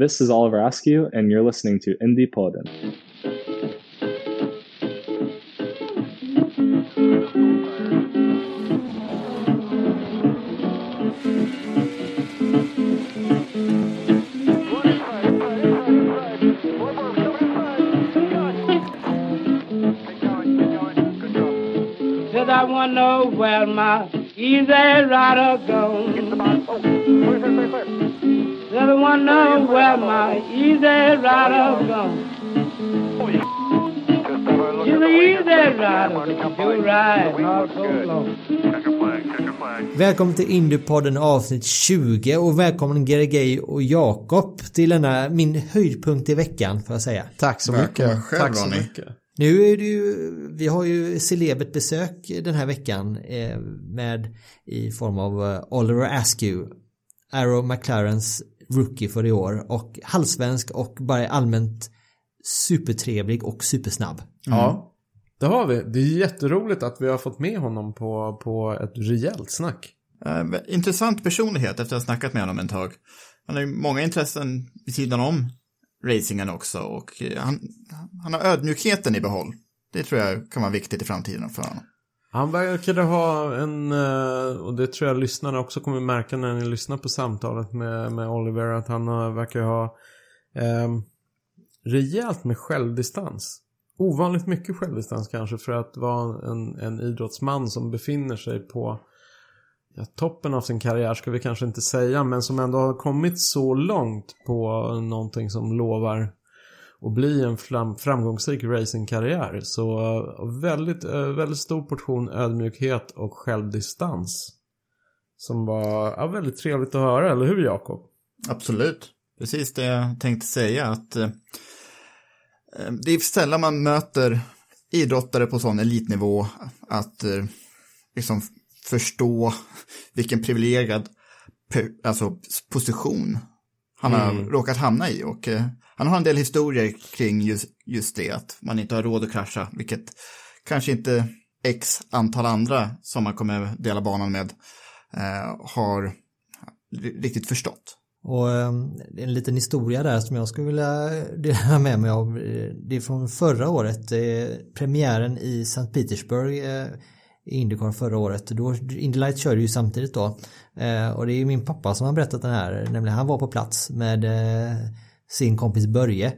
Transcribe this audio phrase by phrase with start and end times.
[0.00, 2.64] This is Oliver Askew, and you're listening to Indie Podden.
[22.32, 28.09] Said I wonder where my easy rider goes.
[28.80, 32.18] I wonder where my easy rider goes.
[34.84, 38.36] She's an easy rider, but do ride not so long.
[39.96, 46.34] Välkommen till Indiepodden avsnitt 20 och välkommen Gergej och Jakob till denna min höjdpunkt i
[46.34, 47.24] veckan får jag säga.
[47.36, 48.24] Tack så Välkommen mycket.
[48.24, 48.76] själv, Tack så Ronny.
[48.76, 49.04] mycket.
[49.38, 50.14] Nu är det ju,
[50.58, 53.58] vi har ju celebert besök den här veckan eh,
[53.94, 54.34] med
[54.66, 56.70] i form av eh, Oliver Askew,
[57.32, 58.42] Arrow McLarens
[58.74, 61.90] rookie för i år och halvsvensk och bara allmänt
[62.44, 64.22] supertrevlig och supersnabb.
[64.46, 64.94] Ja,
[65.40, 65.82] det har vi.
[65.82, 69.94] Det är jätteroligt att vi har fått med honom på, på ett rejält snack.
[70.26, 72.92] Eh, intressant personlighet efter att ha snackat med honom en tag.
[73.46, 75.50] Han har ju många intressen vid sidan om
[76.04, 77.60] racingen också och eh, han,
[78.22, 79.54] han har ödmjukheten i behåll.
[79.92, 81.84] Det tror jag kan vara viktigt i framtiden för honom.
[82.32, 86.64] Han verkade ha en, eh, och det tror jag lyssnarna också kommer märka när ni
[86.64, 89.84] lyssnar på samtalet med, med Oliver, att han verkar ha
[90.54, 90.88] eh,
[91.84, 93.62] rejält med självdistans.
[93.98, 99.00] Ovanligt mycket självdistans kanske för att vara en, en idrottsman som befinner sig på
[99.94, 103.40] ja, toppen av sin karriär ska vi kanske inte säga, men som ändå har kommit
[103.40, 106.32] så långt på någonting som lovar
[107.02, 109.60] att bli en fram, framgångsrik racingkarriär.
[109.62, 114.56] Så eh, väldigt, eh, väldigt stor portion ödmjukhet och självdistans.
[115.36, 118.00] Som var ja, väldigt trevligt att höra, eller hur Jakob?
[118.48, 119.10] Absolut.
[119.38, 121.28] Precis det jag tänkte säga att eh,
[122.78, 124.40] eh, det är sällan man möter
[124.92, 126.46] idrottare på sån elitnivå
[126.88, 127.44] att eh,
[128.16, 128.42] liksom
[128.84, 129.54] förstå
[130.14, 131.08] vilken privilegierad
[132.04, 132.38] alltså,
[132.72, 133.38] position
[134.00, 135.24] han har råkat hamna i.
[135.24, 135.62] Och eh,
[136.00, 139.32] han har en del historier kring just, just det, att man inte har råd att
[139.32, 140.04] krascha, vilket
[140.64, 141.24] kanske inte
[141.64, 144.52] x antal andra som man kommer dela banan med
[145.16, 146.12] eh, har
[147.22, 147.96] riktigt förstått.
[148.22, 148.68] Och eh,
[149.18, 152.34] en liten historia där som jag skulle vilja dela med mig av.
[152.88, 155.86] Det är från förra året, eh, premiären i St.
[155.92, 156.86] Petersburg eh,
[157.46, 158.46] i Indycar förra året.
[158.46, 160.38] Då, Indy Light körde ju samtidigt då.
[160.76, 163.38] Eh, och det är ju min pappa som har berättat den här, nämligen han var
[163.38, 164.76] på plats med eh,
[165.30, 166.32] sin kompis Börje.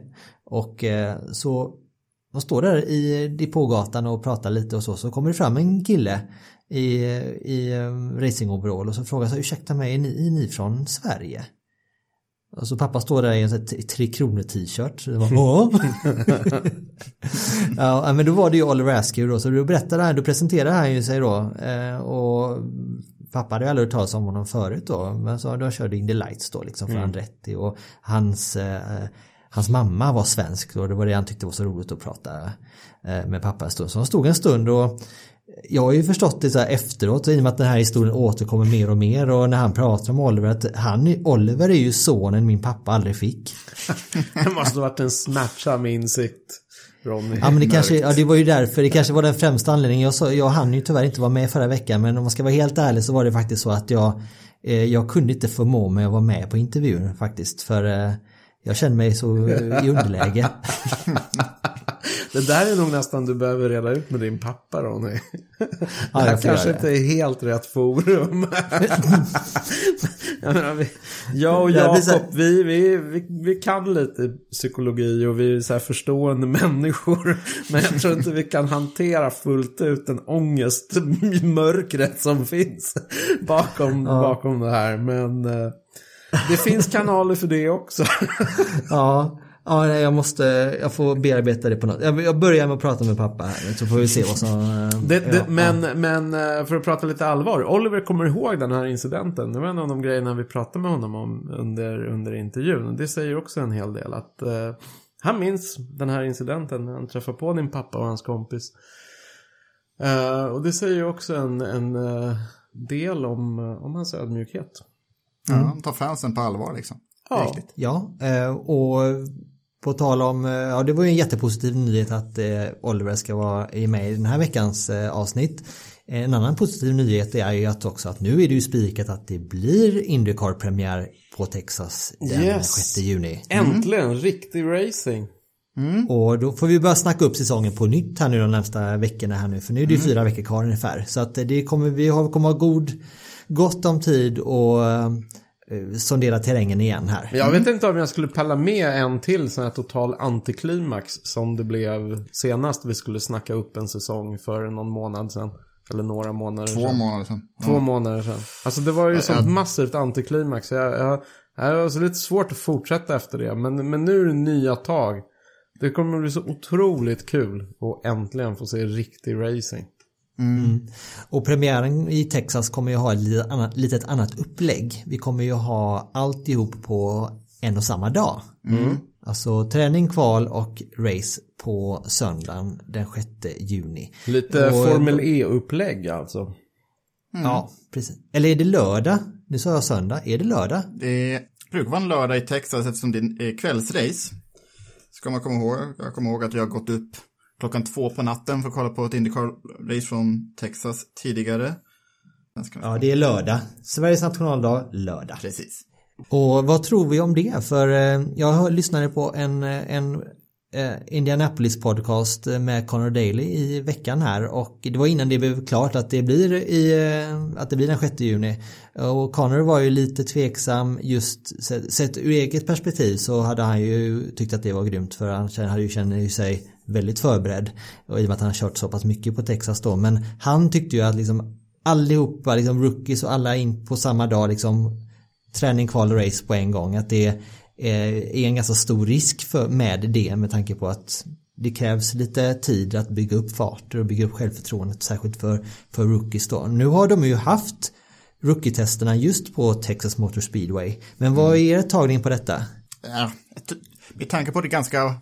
[0.45, 1.75] Och eh, så
[2.33, 5.83] de står där i depågatan och pratar lite och så, så kommer det fram en
[5.83, 6.21] kille
[6.69, 6.95] i,
[7.41, 11.45] i eh, racingoverall och så frågar sig ursäkta mig, är ni, är ni från Sverige?
[12.55, 15.07] Och så pappa står där i en sån här Tre Kronor t-shirt.
[17.77, 20.75] "Ja." men då var det ju Oliver Askew då, så då berättade han, då presenterade
[20.75, 21.51] han ju sig då.
[21.61, 22.57] Eh, och
[23.33, 26.13] pappa hade ju aldrig hört talas om honom förut då, men så då körde Indy
[26.13, 29.05] Lights då liksom för Andretti och hans eh,
[29.55, 32.31] Hans mamma var svensk då, det var det han tyckte var så roligt att prata
[33.03, 33.91] eh, med pappa en stund.
[33.91, 35.01] Så de stod en stund och
[35.69, 38.13] jag har ju förstått det så här efteråt i och med att den här historien
[38.15, 41.93] återkommer mer och mer och när han pratar om Oliver att han, Oliver är ju
[41.93, 43.53] sonen min pappa aldrig fick.
[44.33, 46.62] Det måste ha varit en smärtsam insikt,
[47.03, 47.37] Ronny.
[47.41, 50.03] Ja men det kanske, ja det var ju därför, det kanske var den främsta anledningen.
[50.03, 52.43] Jag, sa, jag hann ju tyvärr inte vara med förra veckan men om man ska
[52.43, 54.21] vara helt ärlig så var det faktiskt så att jag
[54.63, 58.13] eh, Jag kunde inte förmå mig att vara med på intervjun faktiskt för eh,
[58.63, 59.49] Jag kände mig så
[59.83, 60.49] i underläge.
[62.31, 65.19] Det där är nog nästan du behöver reda ut med din pappa Ronny.
[65.59, 65.67] Det
[66.13, 68.47] Ja, här jag får kanske inte är helt rätt forum.
[70.41, 70.89] jag, menar, vi,
[71.33, 75.55] jag och Det här här- Jakob, vi, vi, vi, vi kan lite psykologi och vi
[75.57, 77.37] är så här förstående människor.
[77.71, 80.91] Men jag tror inte vi kan hantera fullt ut den ångest,
[81.43, 82.93] mörkret som finns
[83.41, 84.97] bakom, bakom det här.
[84.97, 85.71] Men eh,
[86.49, 88.03] det finns kanaler för det också.
[88.89, 90.43] Ja, Ja, nej, jag måste,
[90.81, 92.01] jag får bearbeta det på något.
[92.01, 94.49] Jag, jag börjar med att prata med pappa här så får vi se vad som...
[94.49, 97.63] eh, Det, det, ja, men, men eh, för att prata lite allvar.
[97.65, 99.53] Oliver kommer ihåg den här incidenten.
[99.53, 102.95] Det var en av de grejerna vi pratade med honom om under, under intervjun.
[102.95, 104.13] Det säger också en hel del.
[104.13, 104.75] Att eh,
[105.21, 108.71] Han minns den här incidenten när han träffade på din pappa och hans kompis.
[110.01, 112.35] Eh, och det säger ju också en, en eh,
[112.89, 114.71] del om, om hans ödmjukhet.
[115.47, 116.97] Ja, han tar fansen på allvar liksom.
[117.29, 117.45] Ja.
[117.47, 117.73] Riktigt.
[117.75, 118.11] Ja,
[118.65, 119.01] och
[119.83, 122.45] på tal om, eh, ja det var ju en jättepositiv nyhet att eh,
[122.81, 125.63] Oliver ska vara med i den här veckans eh, avsnitt.
[126.07, 129.27] En annan positiv nyhet är ju att också att nu är det ju spikat att
[129.27, 131.07] det blir Indycar-premiär
[131.37, 132.71] på Texas den Yes.
[132.71, 133.43] 6 juni.
[133.49, 135.27] Äntligen, riktig racing.
[136.09, 139.35] Och då får vi börja snacka upp säsongen på nytt här nu de närmsta veckorna
[139.35, 141.05] här nu för nu är det ju fyra veckor kvar ungefär.
[141.07, 142.91] Så att det kommer, vi har, kommer ha god,
[143.47, 145.11] gott om tid och eh,
[145.99, 147.29] sondera terrängen igen här.
[147.33, 151.55] Jag vet inte om jag skulle palla med en till sån här total antiklimax som
[151.55, 155.49] det blev senast vi skulle snacka upp en säsong för någon månad sedan.
[155.93, 156.97] Eller några månader Två sedan.
[156.97, 157.41] månader sedan.
[157.65, 158.39] Två månader sedan.
[158.65, 160.71] Alltså det var ju sånt massivt antiklimax.
[160.71, 161.23] Jag, jag,
[161.57, 163.55] jag har så lite svårt att fortsätta efter det.
[163.55, 165.21] Men, men nu är det nya tag.
[165.79, 169.85] Det kommer bli så otroligt kul att äntligen få se riktig racing.
[171.29, 175.03] Och premiären i Texas kommer ju ha ett litet annat, litet annat upplägg.
[175.07, 177.29] Vi kommer ju ha alltihop på
[177.61, 178.41] en och samma dag.
[179.25, 183.27] Alltså träning, kval och race på söndagen den 6
[183.59, 184.13] juni.
[184.27, 186.53] Lite Och- Formel E-upplägg alltså.
[187.33, 188.17] Ja, precis.
[188.33, 189.17] Eller är det lördag?
[189.47, 190.21] Nu sa jag söndag.
[190.25, 190.81] Är det lördag?
[190.99, 191.41] Det
[191.71, 194.35] brukar vara en lördag i Texas eftersom det är kvällsrace.
[195.11, 195.77] Ska man komma ihåg.
[195.97, 197.09] Jag kommer ihåg att jag har gått upp
[197.59, 201.75] klockan två på natten för att kolla på ett Indycar-race från Texas tidigare.
[202.81, 203.59] Ja, det är lördag.
[203.83, 205.37] Sveriges nationaldag, lördag.
[205.41, 205.81] Precis.
[206.29, 207.65] Och vad tror vi om det?
[207.65, 210.23] För eh, jag lyssnade på en, eh, en
[210.73, 215.65] eh, Indianapolis podcast med Connor Daly i veckan här och det var innan det blev
[215.65, 216.93] klart att det blir, i,
[217.57, 218.59] att det blir den 6 juni.
[218.95, 223.81] Och Connor var ju lite tveksam just sett, sett ur eget perspektiv så hade han
[223.81, 227.71] ju tyckt att det var grymt för han hade ju känner ju sig väldigt förberedd
[228.07, 230.25] och i och med att han har kört så pass mycket på Texas då men
[230.39, 234.97] han tyckte ju att liksom allihopa liksom rookies och alla in på samma dag liksom
[235.53, 236.95] träning, kval och race på en gång.
[236.95, 237.39] Att det
[237.77, 241.25] är en ganska stor risk för, med det med tanke på att
[241.55, 246.03] det krävs lite tid att bygga upp fart och bygga upp självförtroendet särskilt för, för
[246.03, 246.67] rookies då.
[246.67, 247.91] Nu har de ju haft
[248.41, 250.95] rookie-testerna just på Texas Motor Speedway.
[251.17, 252.65] Men vad är er tagning på detta?
[253.01, 253.31] Ja,
[254.13, 255.15] med tanke på det ganska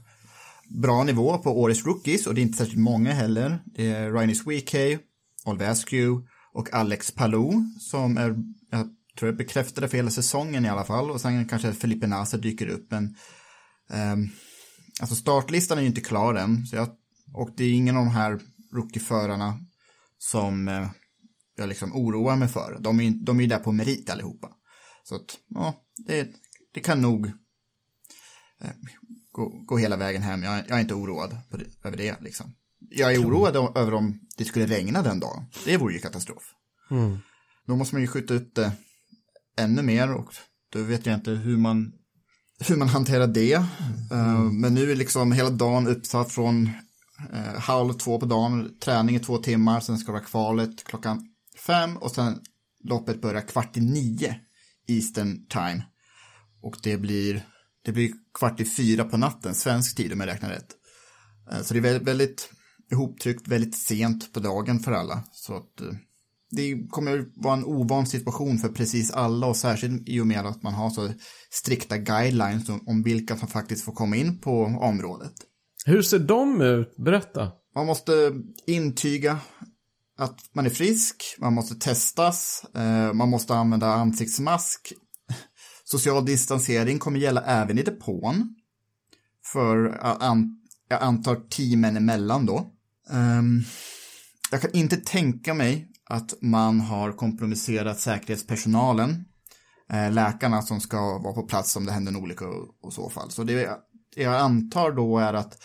[0.79, 3.63] bra nivå på årets rookies och det är inte särskilt många heller.
[3.65, 4.97] Det är Ryan Sweekay,
[5.45, 6.21] Olvescu
[6.53, 8.35] och Alex Palou som är,
[8.71, 8.89] jag
[9.19, 12.67] tror jag bekräftade för hela säsongen i alla fall och sen kanske Felipe Nasa dyker
[12.67, 13.15] upp men
[14.13, 14.29] um,
[15.01, 16.89] alltså startlistan är ju inte klar än så jag,
[17.33, 18.39] och det är ingen av de här
[18.73, 19.59] rookieförarna
[20.17, 20.87] som uh,
[21.55, 22.77] jag liksom oroar mig för.
[22.79, 24.49] De är ju de är där på merit allihopa.
[25.03, 25.73] Så att, ja,
[26.07, 26.29] det,
[26.73, 27.25] det kan nog
[28.61, 28.71] eh,
[29.31, 30.43] gå, gå hela vägen hem.
[30.43, 32.21] Jag, jag är inte oroad det, över det.
[32.21, 32.53] Liksom.
[32.89, 35.45] Jag är oroad o- över om det skulle regna den dagen.
[35.65, 36.43] Det vore ju katastrof.
[37.67, 38.71] Då måste man ju skjuta upp det
[39.57, 40.33] ännu mer och
[40.73, 41.91] då vet jag inte hur man,
[42.67, 43.53] hur man hanterar det.
[44.11, 46.69] Eh, men nu är liksom hela dagen uppsatt från
[47.33, 51.27] uh, halv två på dagen, träning i två timmar, sen ska det vara kvalet klockan
[51.67, 52.39] fem och sen
[52.83, 54.35] loppet börjar kvart i nio
[54.87, 55.83] Eastern time.
[56.61, 57.45] Och det blir,
[57.85, 60.75] det blir kvart i fyra på natten, svensk tid om jag räknar rätt.
[61.51, 62.49] Eh, Så det är väldigt, väldigt
[62.91, 65.23] ihoptryckt, väldigt sent på dagen för alla.
[65.31, 65.87] Så att eh,
[66.51, 70.63] det kommer vara en ovan situation för precis alla och särskilt i och med att
[70.63, 71.09] man har så
[71.49, 75.33] strikta guidelines om, om vilka som faktiskt får komma in på området.
[75.85, 76.95] Hur ser de ut?
[76.97, 77.51] Berätta.
[77.75, 78.11] Man måste
[78.67, 79.39] intyga
[80.17, 84.93] att man är frisk, man måste testas, eh, man måste använda ansiktsmask.
[85.91, 88.55] Social distansering kommer gälla även i depån.
[89.45, 92.71] För äh, an, jag antar teamen emellan då.
[93.09, 93.61] Ehm,
[94.51, 99.25] jag kan inte tänka mig att man har kompromisserat säkerhetspersonalen.
[99.93, 103.09] Eh, läkarna som ska vara på plats om det händer en olycka och, och så
[103.09, 103.31] fall.
[103.31, 103.69] Så det,
[104.15, 105.57] jag antar då är att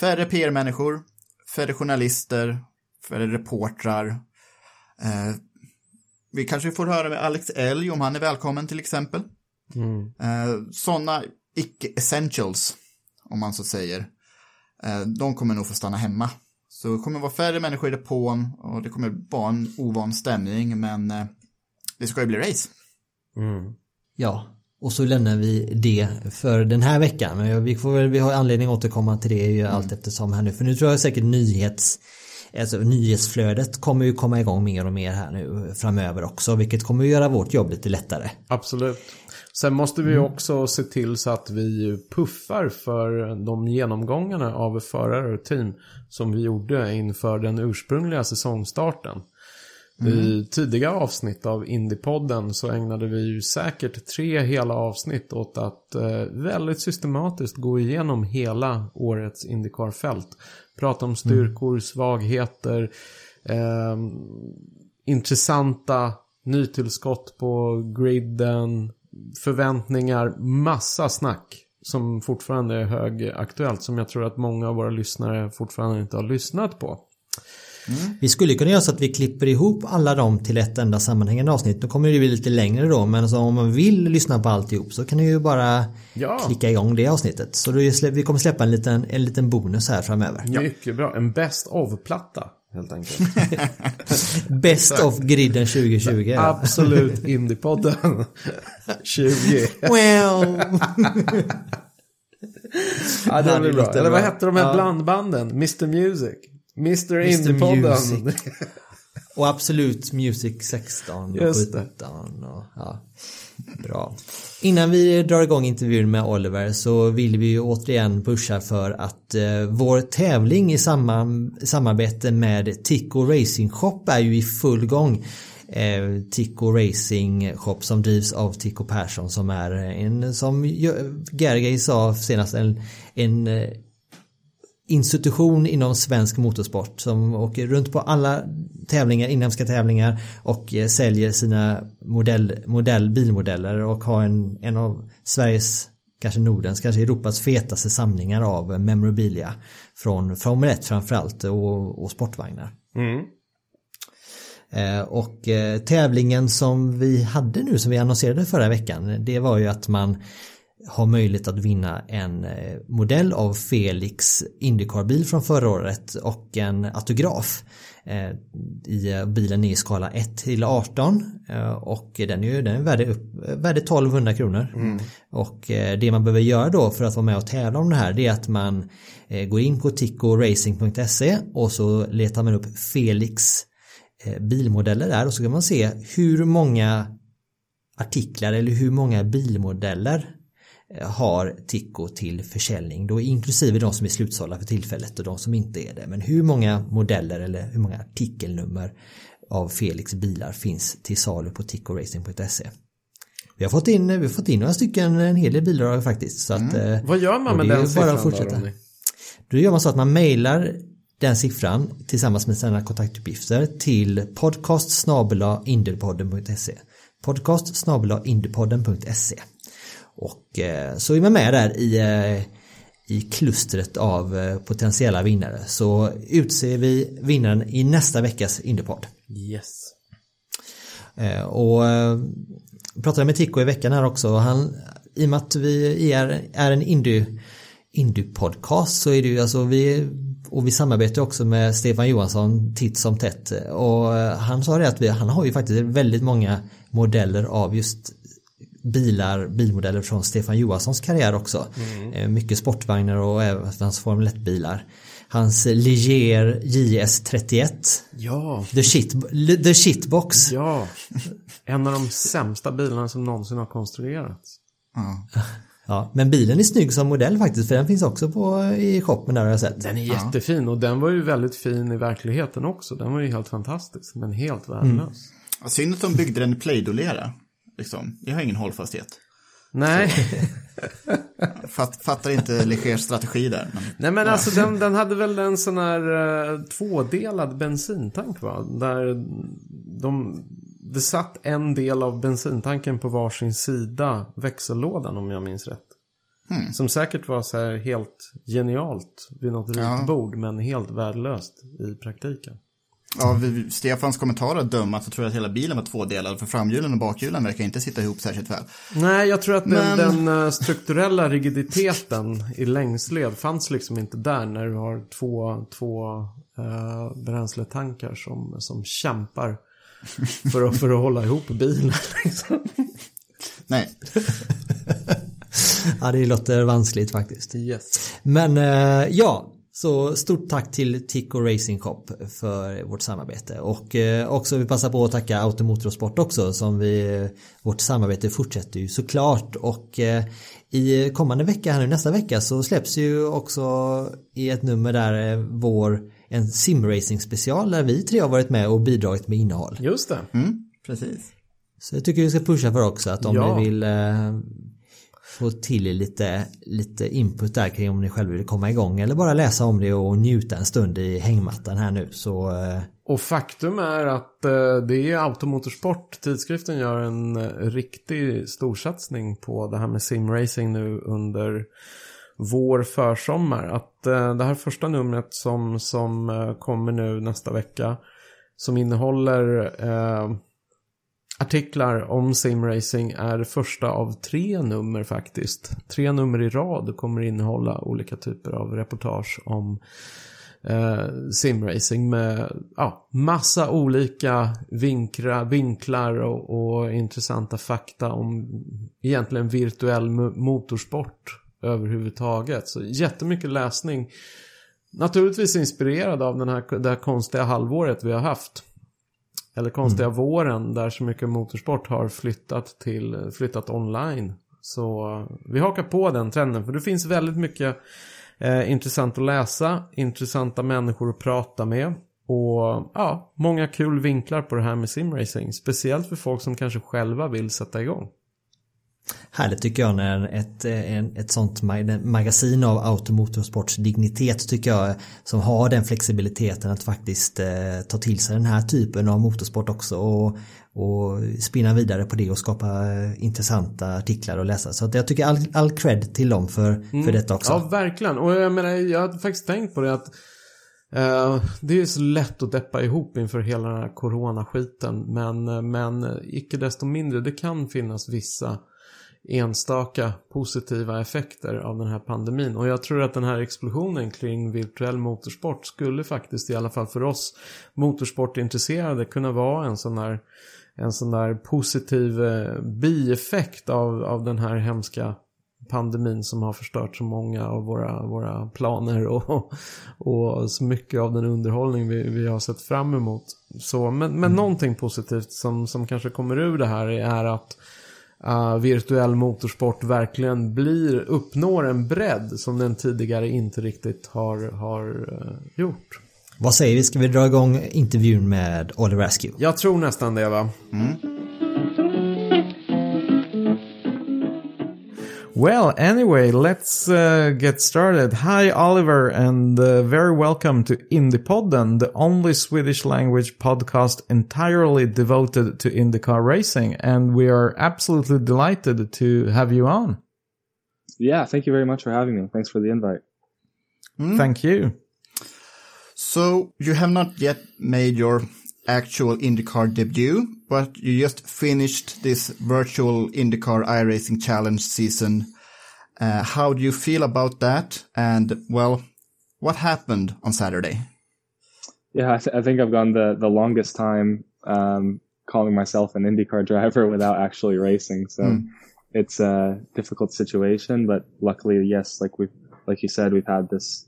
[0.00, 1.02] färre PR-människor,
[1.56, 2.64] färre journalister,
[3.08, 4.06] färre reportrar.
[5.02, 5.34] Eh,
[6.32, 9.22] vi kanske får höra med Alex Elg om han är välkommen till exempel.
[10.20, 11.22] Eh, Sådana
[11.56, 12.74] icke-essentials,
[13.30, 13.98] om man så säger,
[14.84, 16.30] eh, de kommer nog få stanna hemma.
[16.68, 20.80] Så det kommer vara färre människor i depån och det kommer vara en ovan stämning,
[20.80, 21.24] men eh,
[21.98, 22.68] det ska ju bli race.
[24.16, 24.46] Ja,
[24.80, 27.38] Och så lämnar vi det för den här veckan.
[27.38, 30.42] Men vi, får, väl- vi har anledning att återkomma till det ju allt eftersom här
[30.42, 30.52] nu.
[30.52, 31.98] För nu tror jag säkert nyhets,
[32.58, 36.54] alltså nyhetsflödet kommer ju komma igång mer och mer här nu framöver också.
[36.56, 38.30] Vilket kommer att göra vårt jobb lite lättare.
[38.48, 38.98] Absolut.
[39.52, 45.34] Sen måste vi också se till så att vi puffar för de genomgångarna av förare
[45.34, 45.74] och team
[46.08, 49.20] som vi gjorde inför den ursprungliga säsongstarten.
[50.06, 55.94] I tidiga avsnitt av Indiepodden så ägnade vi ju säkert tre hela avsnitt åt att
[55.94, 60.28] eh, väldigt systematiskt gå igenom hela årets Indycar-fält.
[60.78, 62.90] Prata om styrkor, svagheter,
[63.44, 63.96] eh,
[65.06, 66.12] intressanta
[66.44, 68.92] nytillskott på griden,
[69.44, 75.50] förväntningar, massa snack som fortfarande är högaktuellt som jag tror att många av våra lyssnare
[75.50, 76.98] fortfarande inte har lyssnat på.
[78.20, 81.52] Vi skulle kunna göra så att vi klipper ihop alla dem till ett enda sammanhängande
[81.52, 81.82] avsnitt.
[81.82, 84.92] Nu kommer det bli lite längre då men så om man vill lyssna på alltihop
[84.92, 86.38] så kan ni ju bara Ja.
[86.46, 87.56] klicka igång det avsnittet.
[87.56, 87.78] Så då
[88.10, 90.62] vi kommer släppa en liten, en liten bonus här framöver.
[90.62, 91.16] Mycket bra.
[91.16, 93.20] En best of-platta helt enkelt.
[94.62, 96.34] Best of griden 2020.
[96.38, 98.24] Absolut Indiepodden
[99.02, 99.68] 20.
[99.80, 100.62] Well.
[103.26, 103.92] Ja, det blir bra.
[103.92, 104.72] Eller vad hette de här Ja.
[104.74, 105.50] blandbanden?
[105.50, 106.34] Mr Music.
[106.76, 107.20] Mr Mr.
[107.20, 108.32] Indiepodden.
[109.36, 111.86] Och Absolut Music 16 och Just det.
[111.98, 113.04] 17 och, ja.
[113.78, 114.14] Bra.
[114.62, 119.34] Innan vi drar igång intervjun med Oliver så vill vi ju återigen pusha för att
[119.34, 121.26] eh, vår tävling i samma,
[121.62, 125.24] samarbete med Tico Racing Shop är ju i full gång.
[125.68, 130.64] Eh, Tico Racing Shop som drivs av Tico Persson som är en, som
[131.32, 132.80] Gergay sa senast, en,
[133.14, 133.68] en eh,
[134.88, 138.42] institution inom svensk motorsport som åker runt på alla
[138.88, 145.10] tävlingar, inhemska tävlingar och eh, säljer sina modell, modell, bilmodeller och har en, en av
[145.24, 145.88] Sveriges,
[146.20, 149.54] kanske Nordens, kanske Europas fetaste samlingar av memorabilia
[149.96, 152.74] från Formel 1 framförallt och, och sportvagnar.
[152.96, 153.24] Mm.
[154.72, 159.58] Eh, Och eh, tävlingen som vi hade nu som vi annonserade förra veckan det var
[159.58, 160.22] ju att man
[160.88, 166.84] har möjlighet att vinna en eh, modell av Felix Indycar-bil från förra året och en
[166.84, 167.64] autograf.
[168.06, 168.30] Eh,
[168.86, 172.76] I eh, bilen är i skala 1 till 18 eh, och den är ju den
[172.76, 174.66] är värd, upp, värd 1200 kronor.
[175.32, 177.96] Och eh, det man behöver göra då för att vara med och tävla om det
[177.96, 178.88] här det är att man
[179.48, 183.62] går in på tickoracing.se och så letar man upp Felix
[184.40, 187.06] bilmodeller där och så kan man se hur många
[187.98, 190.36] artiklar eller hur många bilmodeller
[191.00, 193.06] har Tico till försäljning.
[193.06, 196.06] Då inklusive de som är slutsålda för tillfället och de som inte är det.
[196.06, 198.92] Men hur många modeller eller hur många artikelnummer
[199.50, 202.68] av Felix bilar finns till salu på ticoracing.se.
[203.56, 206.38] Vi har fått in, vi har fått in några stycken, en hel del bilar faktiskt.
[206.46, 208.60] Så att, eh, Vad gör man med den siffran fortsätta.
[208.60, 208.68] då?
[209.48, 210.76] Då gör man så att man mejlar
[211.18, 215.06] den siffran tillsammans med sina kontaktuppgifter till podcast
[215.66, 216.78] indiepodden.se
[217.22, 217.86] podcast
[218.24, 219.36] indiepodden.se
[220.22, 222.42] och eh, så är man med där i, eh,
[223.06, 229.06] i klustret av eh, potentiella vinnare så utser vi vinnaren i nästa veckas Indiepodd.
[229.28, 229.88] Yes.
[231.46, 232.18] Och eh,
[233.02, 234.36] pratade med Tico i veckan här också.
[234.36, 234.76] Han,
[235.14, 237.26] I och med att vi är, är en indie,
[237.92, 240.08] indie-podcast så är det ju alltså vi
[240.48, 244.06] och vi samarbetar också med Stefan Johansson titt som tätt och
[244.38, 246.60] han sa det att vi, han har ju faktiskt väldigt många
[246.90, 248.12] modeller av just
[248.82, 251.66] bilar, bilmodeller från Stefan Johanssons karriär också.
[252.12, 254.86] Eh, Mycket sportvagnar och även hans Formel 1-bilar.
[255.28, 257.70] Hans Ligier JS31
[258.16, 258.64] Ja.
[258.70, 259.14] The, shit,
[259.64, 260.88] the Shitbox Ja.
[261.64, 264.56] En av de sämsta bilarna som någonsin har konstruerats.
[264.94, 265.42] Ja.
[265.86, 269.34] Ja, men bilen är snygg som modell faktiskt för den finns också på, i shoppen
[269.34, 269.80] där har jag sett.
[269.82, 272.94] Den är jättefin och den var ju väldigt fin i verkligheten också.
[272.94, 274.96] Den var ju helt fantastisk men helt Mm.
[274.96, 275.16] värdelös.
[275.62, 277.32] Ja, Synd att de byggde den i Play-Doh-lera.
[277.82, 278.18] Liksom.
[278.20, 279.06] Det har ingen hållfasthet.
[279.72, 280.12] Nej.
[281.68, 283.70] Fatt, fattar inte Legers strategi där.
[283.72, 288.62] Men, Nej men alltså den, den hade väl en sån här uh, tvådelad bensintank va?
[288.62, 289.24] Där
[290.00, 290.42] de,
[290.92, 295.86] det satt en del av bensintanken på varsin sida växellådan om jag minns rätt.
[296.72, 299.98] Som säkert var så här helt genialt vid något Ja.
[300.00, 302.56] ritbord men helt värdelöst i praktiken.
[303.18, 306.38] Ja, vid Stefans kommentarer att döma så tror jag att hela bilen var tvådelad.
[306.38, 308.62] För framhjulen och bakhjulen verkar inte sitta ihop särskilt väl.
[308.94, 314.16] Nej, jag tror att den, Men- den eh, strukturella rigiditeten i längsled fanns liksom inte
[314.16, 316.18] där när du har två, två
[316.58, 319.56] uh, bränsletankar som, som kämpar
[320.52, 321.92] för att, för att hålla ihop bilen.
[322.24, 322.58] Liksom.
[323.66, 323.90] Nej.
[326.00, 327.54] Ja, det låter vanskligt faktiskt.
[327.54, 328.12] Yes.
[328.22, 329.52] Men eh, ja,
[329.82, 334.90] så stort tack till Tico Racing Shop för vårt samarbete och eh, också vi passar
[334.90, 337.28] på att tacka Automotorsport också som vi
[337.62, 340.24] vårt samarbete fortsätter ju såklart och eh,
[340.70, 343.62] i kommande vecka här nu nästa vecka så släpps ju också
[344.34, 348.68] i ett nummer där eh, vår en simracing special där vi tre har varit med
[348.68, 349.76] och bidragit med innehåll.
[349.80, 350.18] Just det.
[350.32, 351.32] Mm, precis.
[351.80, 353.56] Så jag tycker vi ska pusha för också att om Ja.
[353.58, 353.88] ni vill eh,
[355.42, 359.14] få till er lite, lite input där kring om ni själva vill komma igång eller
[359.14, 363.20] bara läsa om det och njuta en stund i hängmattan här nu så eh, Och
[363.20, 369.78] faktum är att eh, det är Automotorsport, tidskriften gör en eh, riktig storsatsning på det
[369.78, 371.64] här med simracing nu under
[372.36, 373.66] vår försommar.
[373.66, 377.96] Att eh, det här första numret som, som eh, kommer nu nästa vecka
[378.56, 380.30] som innehåller eh,
[381.42, 385.88] artiklar om simracing är det första av tre nummer faktiskt.
[385.88, 389.78] Tre nummer i rad kommer innehålla olika typer av reportage om
[390.62, 398.48] eh, simracing med ja, massa olika vinklar, vinklar och, och intressanta fakta om
[399.02, 402.68] egentligen virtuell motorsport överhuvudtaget.
[402.68, 404.10] Så jättemycket läsning.
[404.92, 408.64] Naturligtvis inspirerad av den här, det här konstiga halvåret vi har haft.
[409.54, 414.32] Eller konstiga våren där så mycket motorsport har flyttat till flyttat online.
[414.60, 417.76] Så vi hakar på den trenden för det finns väldigt mycket
[418.38, 421.94] eh, intressant att läsa, intressanta människor att prata med
[422.26, 425.52] och ja, många kul vinklar på det här med simracing.
[425.52, 428.08] Speciellt för folk som kanske själva vill sätta igång.
[429.30, 434.94] Härligt tycker jag när ett, en, ett sånt mag- magasin av automotorsports dignitet tycker jag
[435.24, 437.46] som har den flexibiliteten att faktiskt eh,
[437.88, 440.36] ta till sig den här typen av motorsport också och,
[440.74, 444.72] och spinna vidare på det och skapa eh, intressanta artiklar att läsa.
[444.72, 447.52] Så att jag tycker all, all cred till dem för, för detta också.
[447.52, 448.18] Ja, verkligen.
[448.18, 450.06] Och jag menar, jag hade faktiskt tänkt på det att
[450.94, 455.14] eh, det är så lätt att deppa ihop inför hela den här coronaskiten.
[455.14, 458.58] Men, eh, men eh, icke desto mindre, det kan finnas vissa
[459.28, 462.56] enstaka positiva effekter av den här pandemin.
[462.56, 466.86] Och jag tror att den här explosionen kring virtuell motorsport skulle faktiskt, i alla fall
[466.86, 467.34] för oss
[467.74, 470.20] motorsportintresserade, kunna vara en sån där,
[470.76, 475.14] en sån där positiv eh, bieffekt av, av den här hemska
[475.68, 479.52] pandemin som har förstört så många av våra, våra planer och,
[479.98, 483.24] och så mycket av den underhållning vi, vi har sett fram emot.
[483.60, 487.56] Så, men, men någonting positivt som, som kanske kommer ur det här är att
[488.26, 495.12] uh, virtuell motorsport verkligen blir, uppnår en bredd som den tidigare inte riktigt har, har
[495.12, 496.00] uh, gjort.
[496.38, 499.44] Vad säger vi, ska vi dra igång intervjun med Oliver Askew?
[499.44, 500.48] Jag tror nästan det va?
[505.42, 508.12] Well, anyway, let's uh, get started.
[508.12, 515.58] Hi, Oliver, and uh, very welcome to Indiepodden, the only Swedish language podcast entirely devoted
[515.58, 516.76] to IndyCar racing.
[516.76, 520.00] And we are absolutely delighted to have you on.
[521.00, 522.28] Yeah, thank you very much for having me.
[522.32, 523.00] Thanks for the invite.
[523.98, 524.76] Thank you.
[525.96, 528.22] So you have not yet made your
[528.66, 535.26] actual IndyCar debut, but you just finished this virtual IndyCar iRacing Challenge season.
[536.00, 537.84] Uh, how do you feel about that?
[537.96, 538.82] And well,
[539.40, 540.80] what happened on Saturday?
[541.92, 546.04] Yeah, I, th- I think I've gone the, the longest time um, calling myself an
[546.04, 548.08] IndyCar driver without actually racing.
[548.08, 548.40] So
[548.92, 552.28] it's a difficult situation, but luckily, yes, like we
[552.66, 553.86] like you said, we've had this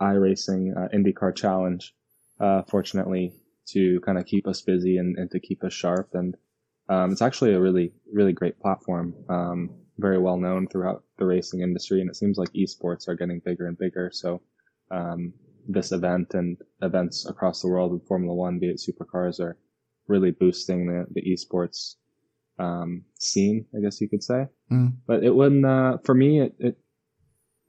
[0.00, 1.94] iRacing uh, IndyCar challenge,
[2.40, 3.34] uh, fortunately,
[3.68, 6.10] to kind of keep us busy and, and to keep us sharp.
[6.12, 6.36] And
[6.88, 11.60] um, it's actually a really, really great platform, um, very well known throughout the racing
[11.60, 12.00] industry.
[12.00, 14.10] And it seems like esports are getting bigger and bigger.
[14.12, 14.42] So
[14.90, 15.32] um,
[15.66, 19.56] this event and events across the world in Formula One, be it supercars, are
[20.08, 21.94] really boosting the, the esports
[22.58, 24.46] um, scene, I guess you could say.
[24.70, 24.96] Mm.
[25.06, 26.78] But it wouldn't, uh, for me, it, it,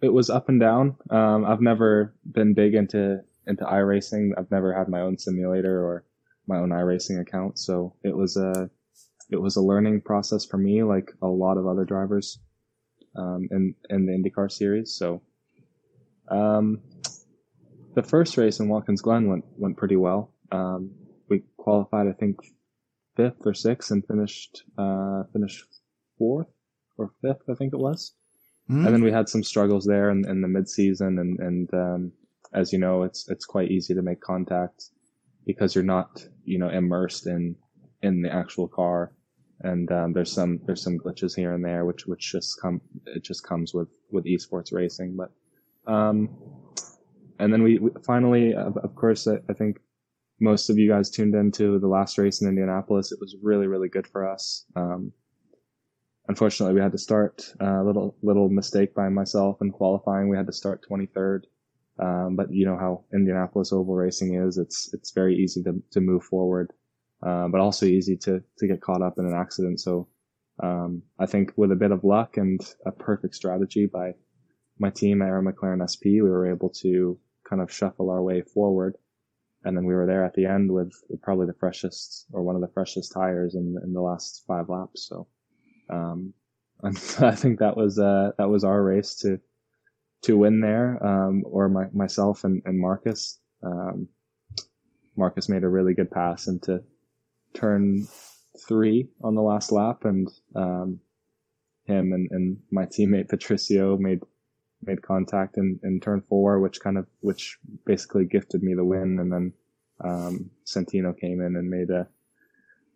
[0.01, 0.97] it was up and down.
[1.09, 4.31] Um, I've never been big into, into iRacing.
[4.37, 6.05] I've never had my own simulator or
[6.47, 7.57] my own iRacing account.
[7.59, 8.69] So it was a,
[9.29, 12.39] it was a learning process for me, like a lot of other drivers,
[13.17, 14.93] um, in, in the IndyCar series.
[14.93, 15.21] So,
[16.29, 16.81] um,
[17.95, 20.33] the first race in Watkins Glen went, went pretty well.
[20.51, 20.91] Um,
[21.29, 22.37] we qualified, I think,
[23.15, 25.63] fifth or sixth and finished, uh, finished
[26.17, 26.47] fourth
[26.97, 28.13] or fifth, I think it was.
[28.69, 28.85] Mm.
[28.85, 31.19] And then we had some struggles there in, in the mid season.
[31.19, 32.11] And, and, um,
[32.55, 34.85] as you know, it's, it's quite easy to make contact
[35.45, 37.55] because you're not, you know, immersed in,
[38.01, 39.11] in the actual car
[39.61, 43.23] and um, there's some there's some glitches here and there, which which just come it
[43.23, 45.15] just comes with with esports racing.
[45.15, 45.31] But
[45.91, 46.29] um,
[47.39, 49.77] and then we, we finally, of, of course, I, I, think
[50.39, 53.11] most of you guys tuned into the last race in Indianapolis.
[53.11, 54.65] It was really really good for us.
[54.75, 55.13] Um,
[56.27, 60.27] unfortunately, we had to start a uh, little little mistake by myself in qualifying.
[60.27, 61.41] We had to start 23rd.
[61.99, 64.57] Um, but you know how Indianapolis oval racing is.
[64.57, 66.71] It's, it's very easy to, to move forward,
[67.25, 69.79] uh, but also easy to, to get caught up in an accident.
[69.79, 70.07] So,
[70.61, 74.13] um, I think with a bit of luck and a perfect strategy by
[74.79, 77.17] my team at Arrow McLaren SP, we were able to
[77.49, 78.95] kind of shuffle our way forward.
[79.63, 82.61] And then we were there at the end with probably the freshest or one of
[82.61, 85.07] the freshest tires in, in the last five laps.
[85.09, 85.27] So,
[85.89, 86.33] um,
[86.83, 89.39] I think that was, uh, that was our race to,
[90.25, 93.39] to win there, um, or my, myself and, and Marcus.
[93.63, 94.07] Um,
[95.15, 96.83] Marcus made a really good pass into
[97.53, 98.07] turn
[98.67, 100.99] three on the last lap, and um,
[101.85, 104.19] him and, and my teammate Patricio made
[104.83, 109.19] made contact in, in turn four, which kind of which basically gifted me the win,
[109.19, 109.53] and then
[110.03, 112.07] um, Santino came in and made a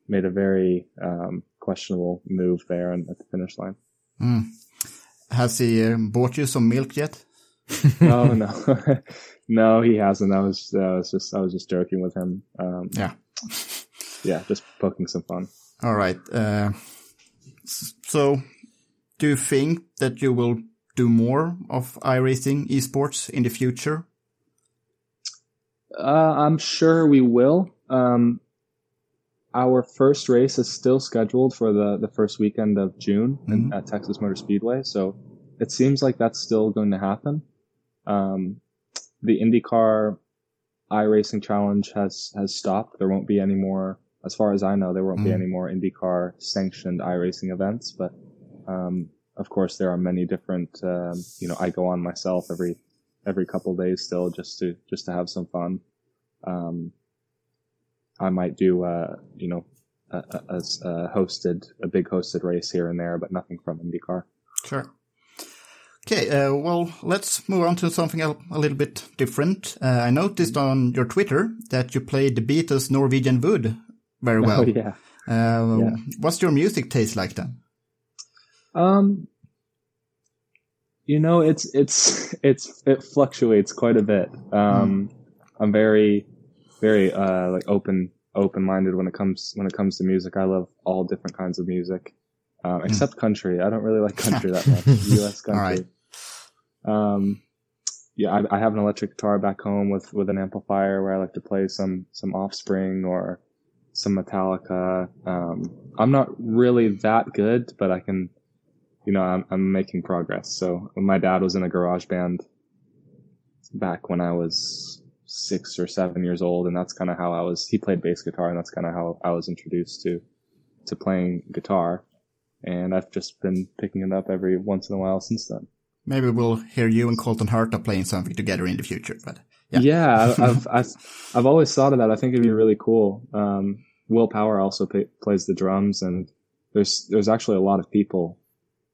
[0.07, 3.75] made a very um, questionable move there and at the finish line.
[4.21, 4.45] Mm.
[5.31, 7.23] Has he uh, bought you some milk yet?
[8.01, 8.51] no, no,
[9.47, 10.33] no, he hasn't.
[10.33, 12.43] I was, I was just, I was just joking with him.
[12.57, 13.13] Um, yeah,
[14.23, 15.47] yeah, just poking some fun.
[15.83, 16.19] All right.
[16.31, 16.71] Uh,
[17.65, 18.41] so,
[19.19, 20.57] do you think that you will
[20.95, 24.05] do more of iRacing esports in the future?
[25.97, 27.69] Uh, I'm sure we will.
[27.89, 28.41] Um,
[29.53, 33.53] our first race is still scheduled for the, the first weekend of June mm-hmm.
[33.53, 34.83] in, at Texas Motor Speedway.
[34.83, 35.15] So
[35.59, 37.41] it seems like that's still going to happen.
[38.05, 38.61] Um,
[39.21, 40.17] the IndyCar
[40.91, 42.97] iRacing Challenge has has stopped.
[42.97, 45.25] There won't be any more, as far as I know, there won't mm.
[45.25, 47.91] be any more IndyCar sanctioned iRacing events.
[47.91, 48.11] But
[48.67, 50.79] um, of course, there are many different.
[50.83, 52.77] Um, you know, I go on myself every
[53.27, 55.79] every couple days still just to just to have some fun.
[56.45, 56.93] Um,
[58.19, 59.65] I might do, uh, you know,
[60.11, 64.23] a, a, a, hosted a big hosted race here and there, but nothing from IndyCar.
[64.65, 64.91] Sure.
[66.07, 69.77] Okay, uh, well, let's move on to something a, a little bit different.
[69.81, 73.77] Uh, I noticed on your Twitter that you played the Beatles' Norwegian Wood
[74.21, 74.61] very well.
[74.61, 74.93] Oh, yeah.
[75.27, 76.13] Um, yeah.
[76.19, 77.59] What's your music taste like then?
[78.73, 79.27] Um,
[81.05, 84.29] you know, it's it's it's it fluctuates quite a bit.
[84.51, 85.15] Um, mm.
[85.59, 86.25] I'm very
[86.79, 90.37] very uh like open open minded when it comes when it comes to music.
[90.37, 92.13] I love all different kinds of music
[92.63, 92.87] um, hmm.
[92.87, 93.61] except country.
[93.61, 94.85] I don't really like country that much.
[94.87, 95.41] U.S.
[95.49, 95.85] country.
[96.85, 97.41] Um,
[98.15, 101.17] yeah, I, I, have an electric guitar back home with with an amplifier where I
[101.17, 103.39] like to play some some Offspring or
[103.93, 105.09] some Metallica.
[105.25, 108.29] Um, I'm not really that good, but I can,
[109.05, 110.49] you know, I'm, I'm making progress.
[110.49, 112.45] So my dad was in a garage band
[113.73, 114.98] back when I was
[115.29, 117.67] six or seven years old, and that's kind of how I was.
[117.67, 120.21] He played bass guitar, and that's kind of how I was introduced to
[120.87, 122.03] to playing guitar
[122.63, 125.67] and I've just been picking it up every once in a while since then.
[126.05, 129.17] Maybe we'll hear you and Colton Herta playing something together in the future.
[129.23, 129.39] But
[129.69, 130.95] yeah, yeah I've, I've,
[131.35, 132.11] I've always thought of that.
[132.11, 133.27] I think it'd be really cool.
[133.33, 136.31] Um, Will Power also pay, plays the drums, and
[136.73, 138.39] there's there's actually a lot of people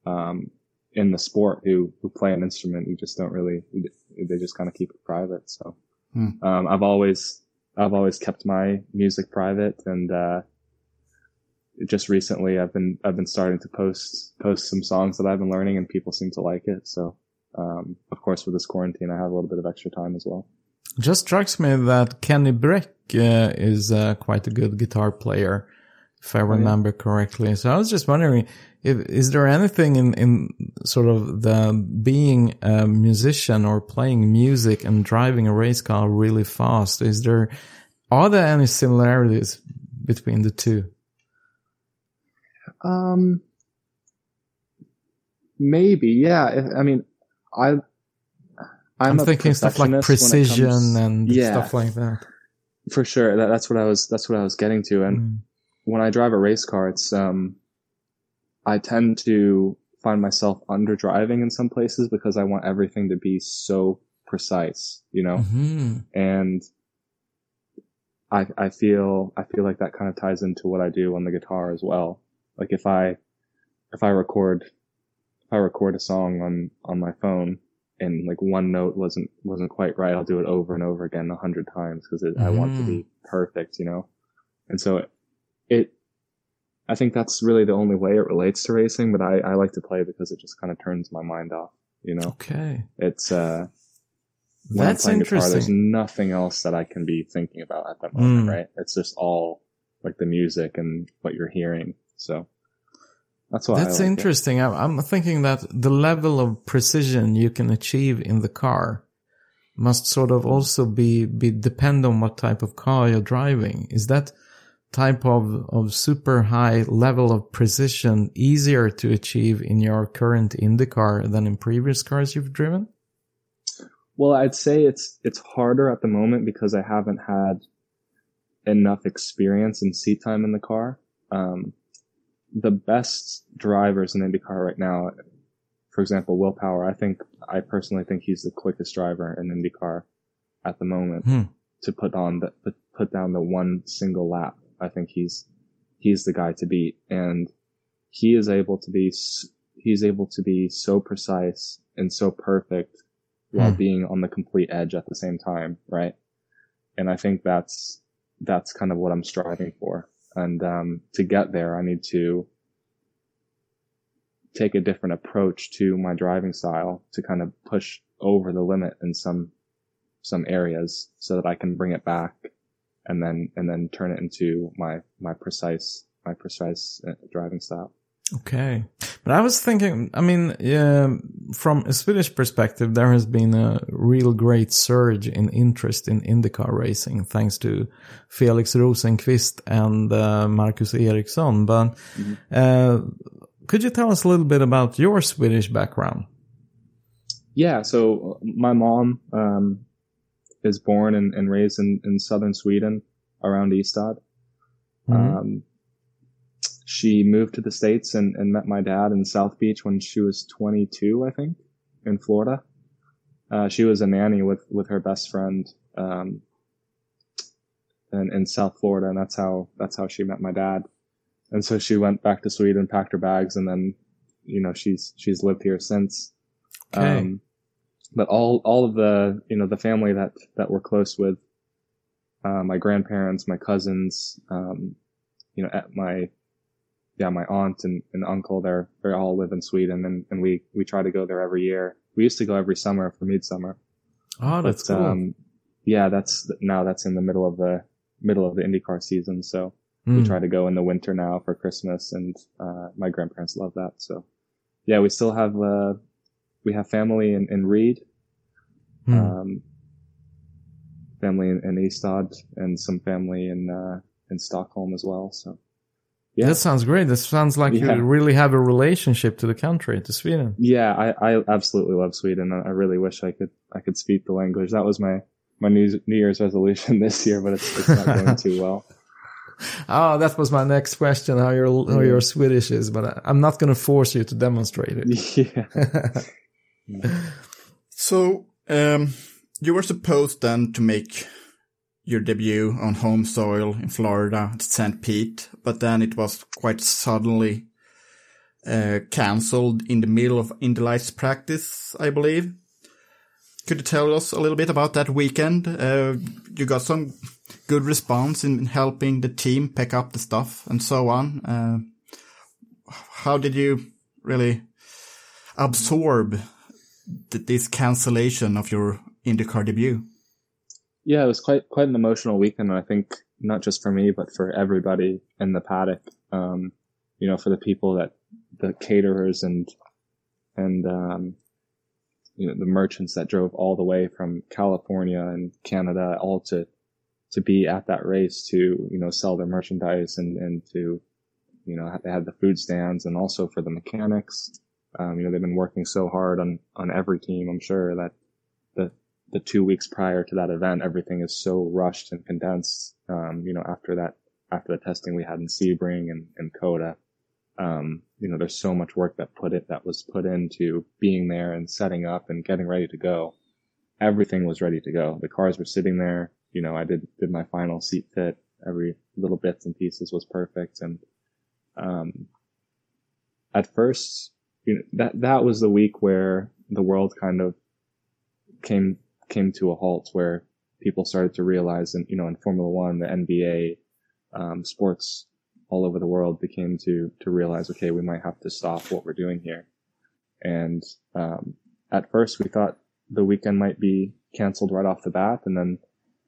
[0.05, 0.51] um,
[0.91, 2.87] in the sport who who play an instrument.
[2.87, 5.49] You just don't really they just kind of keep it private.
[5.49, 5.77] So
[6.15, 6.43] hmm.
[6.43, 7.43] um, I've always
[7.77, 10.41] I've always kept my music private, and uh,
[11.85, 15.51] just recently I've been I've been starting to post post some songs that I've been
[15.51, 16.87] learning and people seem to like it.
[16.87, 17.15] So
[17.57, 20.25] um, of course with this quarantine I have a little bit of extra time as
[20.25, 20.47] well.
[20.99, 25.67] Just strikes me that Kenny Bräck uh, is uh, quite a good guitar player,
[26.25, 26.97] if I remember yeah.
[26.97, 27.55] correctly.
[27.55, 28.47] So I was just wondering,
[28.81, 30.49] if, is there anything in, in
[30.83, 36.43] sort of the being a musician or playing music and driving a race car really
[36.43, 37.01] fast?
[37.01, 37.49] Is there,
[38.09, 39.61] are there any similarities
[40.03, 40.91] between the two?
[42.81, 43.41] Um,
[45.59, 46.69] maybe, yeah.
[46.75, 47.05] I mean,
[47.53, 47.69] I,
[48.97, 52.25] I'm, I'm thinking stuff like precision comes, and yeah, stuff like that.
[52.91, 54.07] For sure, that, that's what I was.
[54.07, 55.03] That's what I was getting to.
[55.03, 55.37] And mm.
[55.85, 57.55] When I drive a race car, it's um,
[58.65, 63.15] I tend to find myself under driving in some places because I want everything to
[63.15, 65.97] be so precise, you know, mm-hmm.
[66.13, 66.61] and
[68.31, 71.23] I I feel I feel like that kind of ties into what I do on
[71.23, 72.21] the guitar as well.
[72.57, 73.17] Like if I,
[73.93, 77.59] if I record, if I record a song on, on my phone
[77.99, 81.29] and like one note wasn't, wasn't quite right, I'll do it over and over again
[81.31, 82.41] a hundred times because mm.
[82.41, 83.05] I want to be mm.
[83.25, 84.07] perfect, you know?
[84.69, 85.05] And so
[85.69, 85.93] it, it,
[86.87, 89.71] I think that's really the only way it relates to racing, but I, I like
[89.73, 91.71] to play because it just kind of turns my mind off,
[92.03, 92.27] you know?
[92.29, 92.83] Okay.
[92.99, 93.67] It's, uh,
[94.69, 98.01] when I'm That's playing guitar, there's nothing else that I can be thinking about at
[98.01, 98.51] that moment, Mm.
[98.51, 98.67] right?
[98.77, 99.61] It's just all
[100.03, 101.95] like the music and what you're hearing.
[102.17, 102.47] So
[103.51, 104.59] that's why I That's like interesting.
[104.61, 109.03] I'm, I'm thinking that the level of precision you can achieve in the car
[109.75, 113.87] must sort of also be, be depend on what type of car you're driving.
[113.91, 114.31] Is that
[114.95, 121.29] type of, of super high level of precision easier to achieve in your current IndyCar
[121.29, 122.87] than in previous cars you've driven?
[124.17, 127.59] Well, I'd say it's it's harder at the moment because I haven't had
[128.65, 130.99] enough experience and seat time in the car.
[131.31, 131.73] Um,
[132.53, 135.11] the best drivers in IndyCar right now,
[135.91, 140.03] for example, Will Power, I think I personally think he's the quickest driver in IndyCar
[140.63, 141.41] at the moment Hmm.
[141.83, 144.55] to put on the put- put down the one single lap.
[144.81, 145.47] I think he's
[145.99, 147.51] he's the guy to beat, and
[148.09, 149.11] he is able to be
[149.75, 153.03] he's able to be so precise and so perfect
[153.51, 153.77] while Hmm.
[153.77, 156.15] being on the complete edge at the same time, right?
[156.97, 158.01] And I think that's
[158.41, 160.09] that's kind of what I'm striving for.
[160.35, 162.47] And um, to get there, I need to
[164.53, 168.93] take a different approach to my driving style to kind of push over the limit
[169.01, 169.51] in some
[170.21, 172.33] some areas so that I can bring it back
[173.07, 177.91] and then and then turn it into my my precise my precise uh, driving style.
[178.33, 178.83] Okay.
[179.23, 181.15] But I was thinking, I mean, yeah,
[181.53, 186.71] from a Swedish perspective, there has been a real great surge in interest in IndyCar
[186.71, 187.87] racing thanks to
[188.29, 191.65] Felix Rosenqvist and uh, Marcus Ericsson.
[191.65, 191.97] But
[192.51, 193.01] uh,
[193.67, 196.25] could you tell us a little bit about your Swedish background?
[197.53, 199.84] Yeah, so my mom um,
[200.65, 203.01] is born and, and raised in, in southern Sweden
[203.43, 204.17] around Ystad.
[205.07, 205.37] Mhm.
[205.37, 205.63] Um,
[206.85, 210.21] she moved to the States and, and met my dad in South Beach when she
[210.21, 211.57] was 22, I think,
[212.05, 212.63] in Florida.
[213.51, 216.41] Uh, she was a nanny with, with her best friend, um,
[218.11, 219.09] in, in South Florida.
[219.09, 220.83] And that's how, that's how she met my dad.
[221.51, 223.93] And so she went back to Sweden, packed her bags, and then,
[224.43, 226.33] you know, she's, she's lived here since.
[226.95, 227.19] Okay.
[227.19, 227.41] Um,
[228.13, 231.37] but all, all of the, you know, the family that, that we're close with,
[232.43, 234.95] uh, my grandparents, my cousins, um,
[235.55, 236.29] you know, at my,
[237.17, 240.61] yeah, my aunt and, and uncle, they're, they all live in Sweden and, and we,
[240.73, 241.97] we try to go there every year.
[242.15, 243.77] We used to go every summer for midsummer.
[244.41, 245.05] oh, that's but, cool.
[245.05, 245.35] um,
[245.85, 247.83] yeah, that's, now that's in the middle of the,
[248.21, 249.41] middle of the IndyCar season.
[249.43, 249.73] So
[250.07, 250.17] Mm.
[250.17, 253.73] we try to go in the winter now for Christmas and, uh, my grandparents love
[253.73, 253.93] that.
[253.97, 254.23] So
[254.85, 255.93] yeah, we still have, uh,
[256.65, 258.01] we have family in, in Reed,
[259.07, 259.13] Mm.
[259.41, 259.61] um,
[261.21, 263.99] family in, in Ystad and some family in, uh,
[264.31, 265.31] in Stockholm as well.
[265.31, 265.59] So
[266.35, 266.47] yeah.
[266.47, 267.07] That sounds great.
[267.07, 267.95] That sounds like Yeah.
[267.95, 270.55] you really have a relationship to the country, to Sweden.
[270.57, 272.51] Yeah, I, I absolutely love Sweden.
[272.51, 274.71] I I really wish I could I could speak the language.
[274.71, 275.19] That was my
[275.61, 278.85] my New New Year's resolution this year, but it's, it's not going too well.
[279.87, 281.37] Oh, that was my next question.
[281.37, 284.35] How your how your Swedish is, but I, I'm not going to force you to
[284.35, 285.07] demonstrate it.
[285.37, 286.21] yeah,
[287.97, 289.13] So, um,
[289.61, 291.25] you were supposed then to make
[292.03, 295.01] your debut on home soil in Florida at St.
[295.01, 297.65] Pete, but then it was quite suddenly
[298.67, 302.53] uh, cancelled in the middle of Indy Lights practice, I believe.
[303.65, 305.67] Could you tell us a little bit about that weekend?
[305.67, 306.15] Uh,
[306.55, 307.13] you got some
[307.67, 311.41] good response in helping the team pick up the stuff and so on.
[311.45, 311.79] Uh,
[312.89, 313.87] how did you
[314.21, 314.61] really
[315.57, 316.39] absorb
[317.29, 320.03] th- this cancellation of your IndyCar debut?
[321.03, 321.23] yeah.
[321.23, 322.71] It was quite quite an emotional weekend.
[322.71, 326.01] I think not just for me, but for everybody in the paddock.
[326.31, 326.71] Um,
[327.19, 328.11] you know, for the people that
[328.57, 329.69] the caterers and
[330.57, 331.35] and um,
[332.35, 336.67] you know the merchants that drove all the way from California and Canada all to
[337.31, 341.01] to be at that race to you know sell their merchandise and and to
[341.65, 344.59] you know they had the food stands and also for the mechanics.
[344.97, 347.49] Um, you know they've been working so hard on on every team.
[347.49, 348.11] I'm sure that
[348.75, 348.91] the
[349.31, 352.95] the two weeks prior to that event, everything is so rushed and condensed.
[353.09, 354.15] Um, you know after that
[354.51, 356.95] after the testing we had in Sebring and, and COTA
[357.57, 361.27] um, you know, there's so much work that put it, that was put into being
[361.27, 363.33] there and setting up and getting ready to go.
[364.01, 365.17] Everything was ready to go.
[365.21, 366.31] The cars were sitting there.
[366.51, 368.37] You know, I did, did my final seat fit.
[368.67, 370.81] Every little bits and pieces was perfect.
[370.81, 370.99] And,
[371.77, 372.27] um,
[373.53, 374.31] at first,
[374.65, 377.55] you know, that, that was the week where the world kind of
[378.63, 378.97] came,
[379.29, 380.43] came to a halt where
[380.81, 383.77] people started to realize and, you know, in Formula One, the NBA,
[384.33, 385.27] um, sports
[385.69, 389.05] all over the world became to to realize, okay, we might have to stop what
[389.05, 389.65] we're doing here.
[390.41, 390.83] And
[391.15, 391.55] um,
[391.91, 392.77] at first, we thought
[393.09, 395.79] the weekend might be canceled right off the bat, and then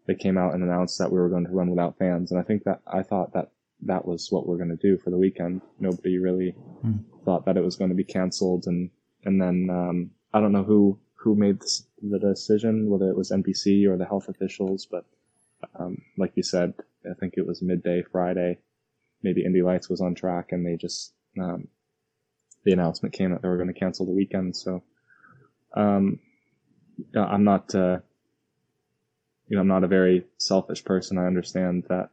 [0.07, 2.31] they came out and announced that we were going to run without fans.
[2.31, 3.51] And I think that I thought that
[3.83, 5.61] that was what we're going to do for the weekend.
[5.79, 7.03] Nobody really Mm.
[7.27, 8.89] Thought that it was going to be canceled, and
[9.25, 13.31] and then um, I don't know who who made this, the decision, whether it was
[13.31, 15.03] NBC or the health officials, but
[15.77, 16.73] um, like you said,
[17.05, 18.59] I think it was midday Friday.
[19.23, 21.67] Maybe Indy Lights was on track, and they just um,
[22.63, 24.55] the announcement came that they were going to cancel the weekend.
[24.55, 24.83] So
[25.75, 26.19] um,
[27.13, 27.99] I'm not, uh,
[29.49, 31.17] you know, I'm not a very selfish person.
[31.17, 32.09] I understand that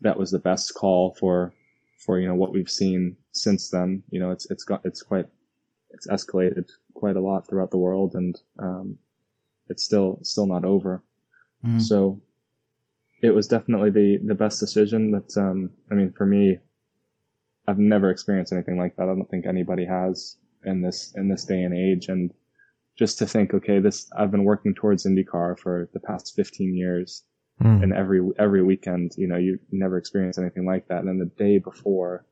[0.00, 1.52] that was the best call for
[1.98, 4.02] for you know what we've seen since then.
[4.10, 5.26] You know, it's it's got it's quite
[5.90, 8.98] it's escalated quite a lot throughout the world, and um,
[9.68, 11.02] it's still still not over.
[11.64, 11.80] Mm.
[11.80, 12.20] So
[13.22, 15.12] it was definitely the the best decision.
[15.12, 16.58] But um, I mean, for me,
[17.66, 19.04] I've never experienced anything like that.
[19.04, 22.08] I don't think anybody has in this in this day and age.
[22.08, 22.32] And
[22.98, 27.24] just to think, okay, this I've been working towards IndyCar for the past 15 years,
[27.62, 27.82] Mm.
[27.82, 31.00] and every every weekend, you know, you never experience anything like that.
[31.00, 32.24] And then the day before,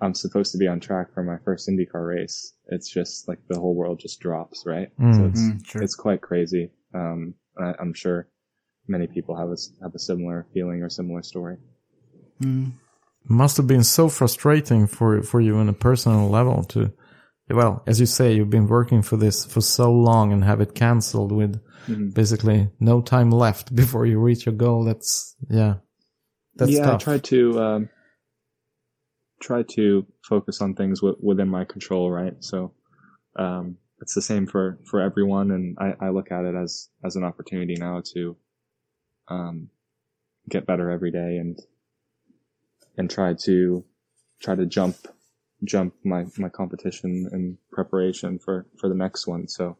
[0.00, 2.52] I'm supposed to be on track for my first IndyCar race.
[2.68, 4.88] It's just like the whole world just drops, right?
[4.98, 5.14] Mm.
[5.16, 5.82] So it's Mm, sure.
[5.82, 6.70] it's quite crazy.
[6.94, 8.28] Um, I, I'm sure
[8.88, 11.56] many people have a s- have a similar feeling or similar story.
[12.42, 12.72] Mm.
[13.28, 16.92] must have been so frustrating for for you on a personal level to
[17.48, 20.74] well as you say you've been working for this for so long and have it
[20.74, 22.12] cancelled with Mhm.
[22.14, 25.76] basically no time left before you reach your goal that's yeah
[26.56, 27.88] that's yeah, I tried to um,
[29.40, 32.34] try to focus on things w- within my control, right?
[32.40, 32.72] So
[33.36, 37.16] um, it's the same for for everyone, and I, I look at it as as
[37.16, 38.36] an opportunity now to
[39.28, 39.68] um,
[40.48, 41.58] get better every day and
[42.96, 43.84] and try to
[44.40, 44.96] try to jump
[45.64, 49.48] jump my my competition in preparation for for the next one.
[49.48, 49.76] So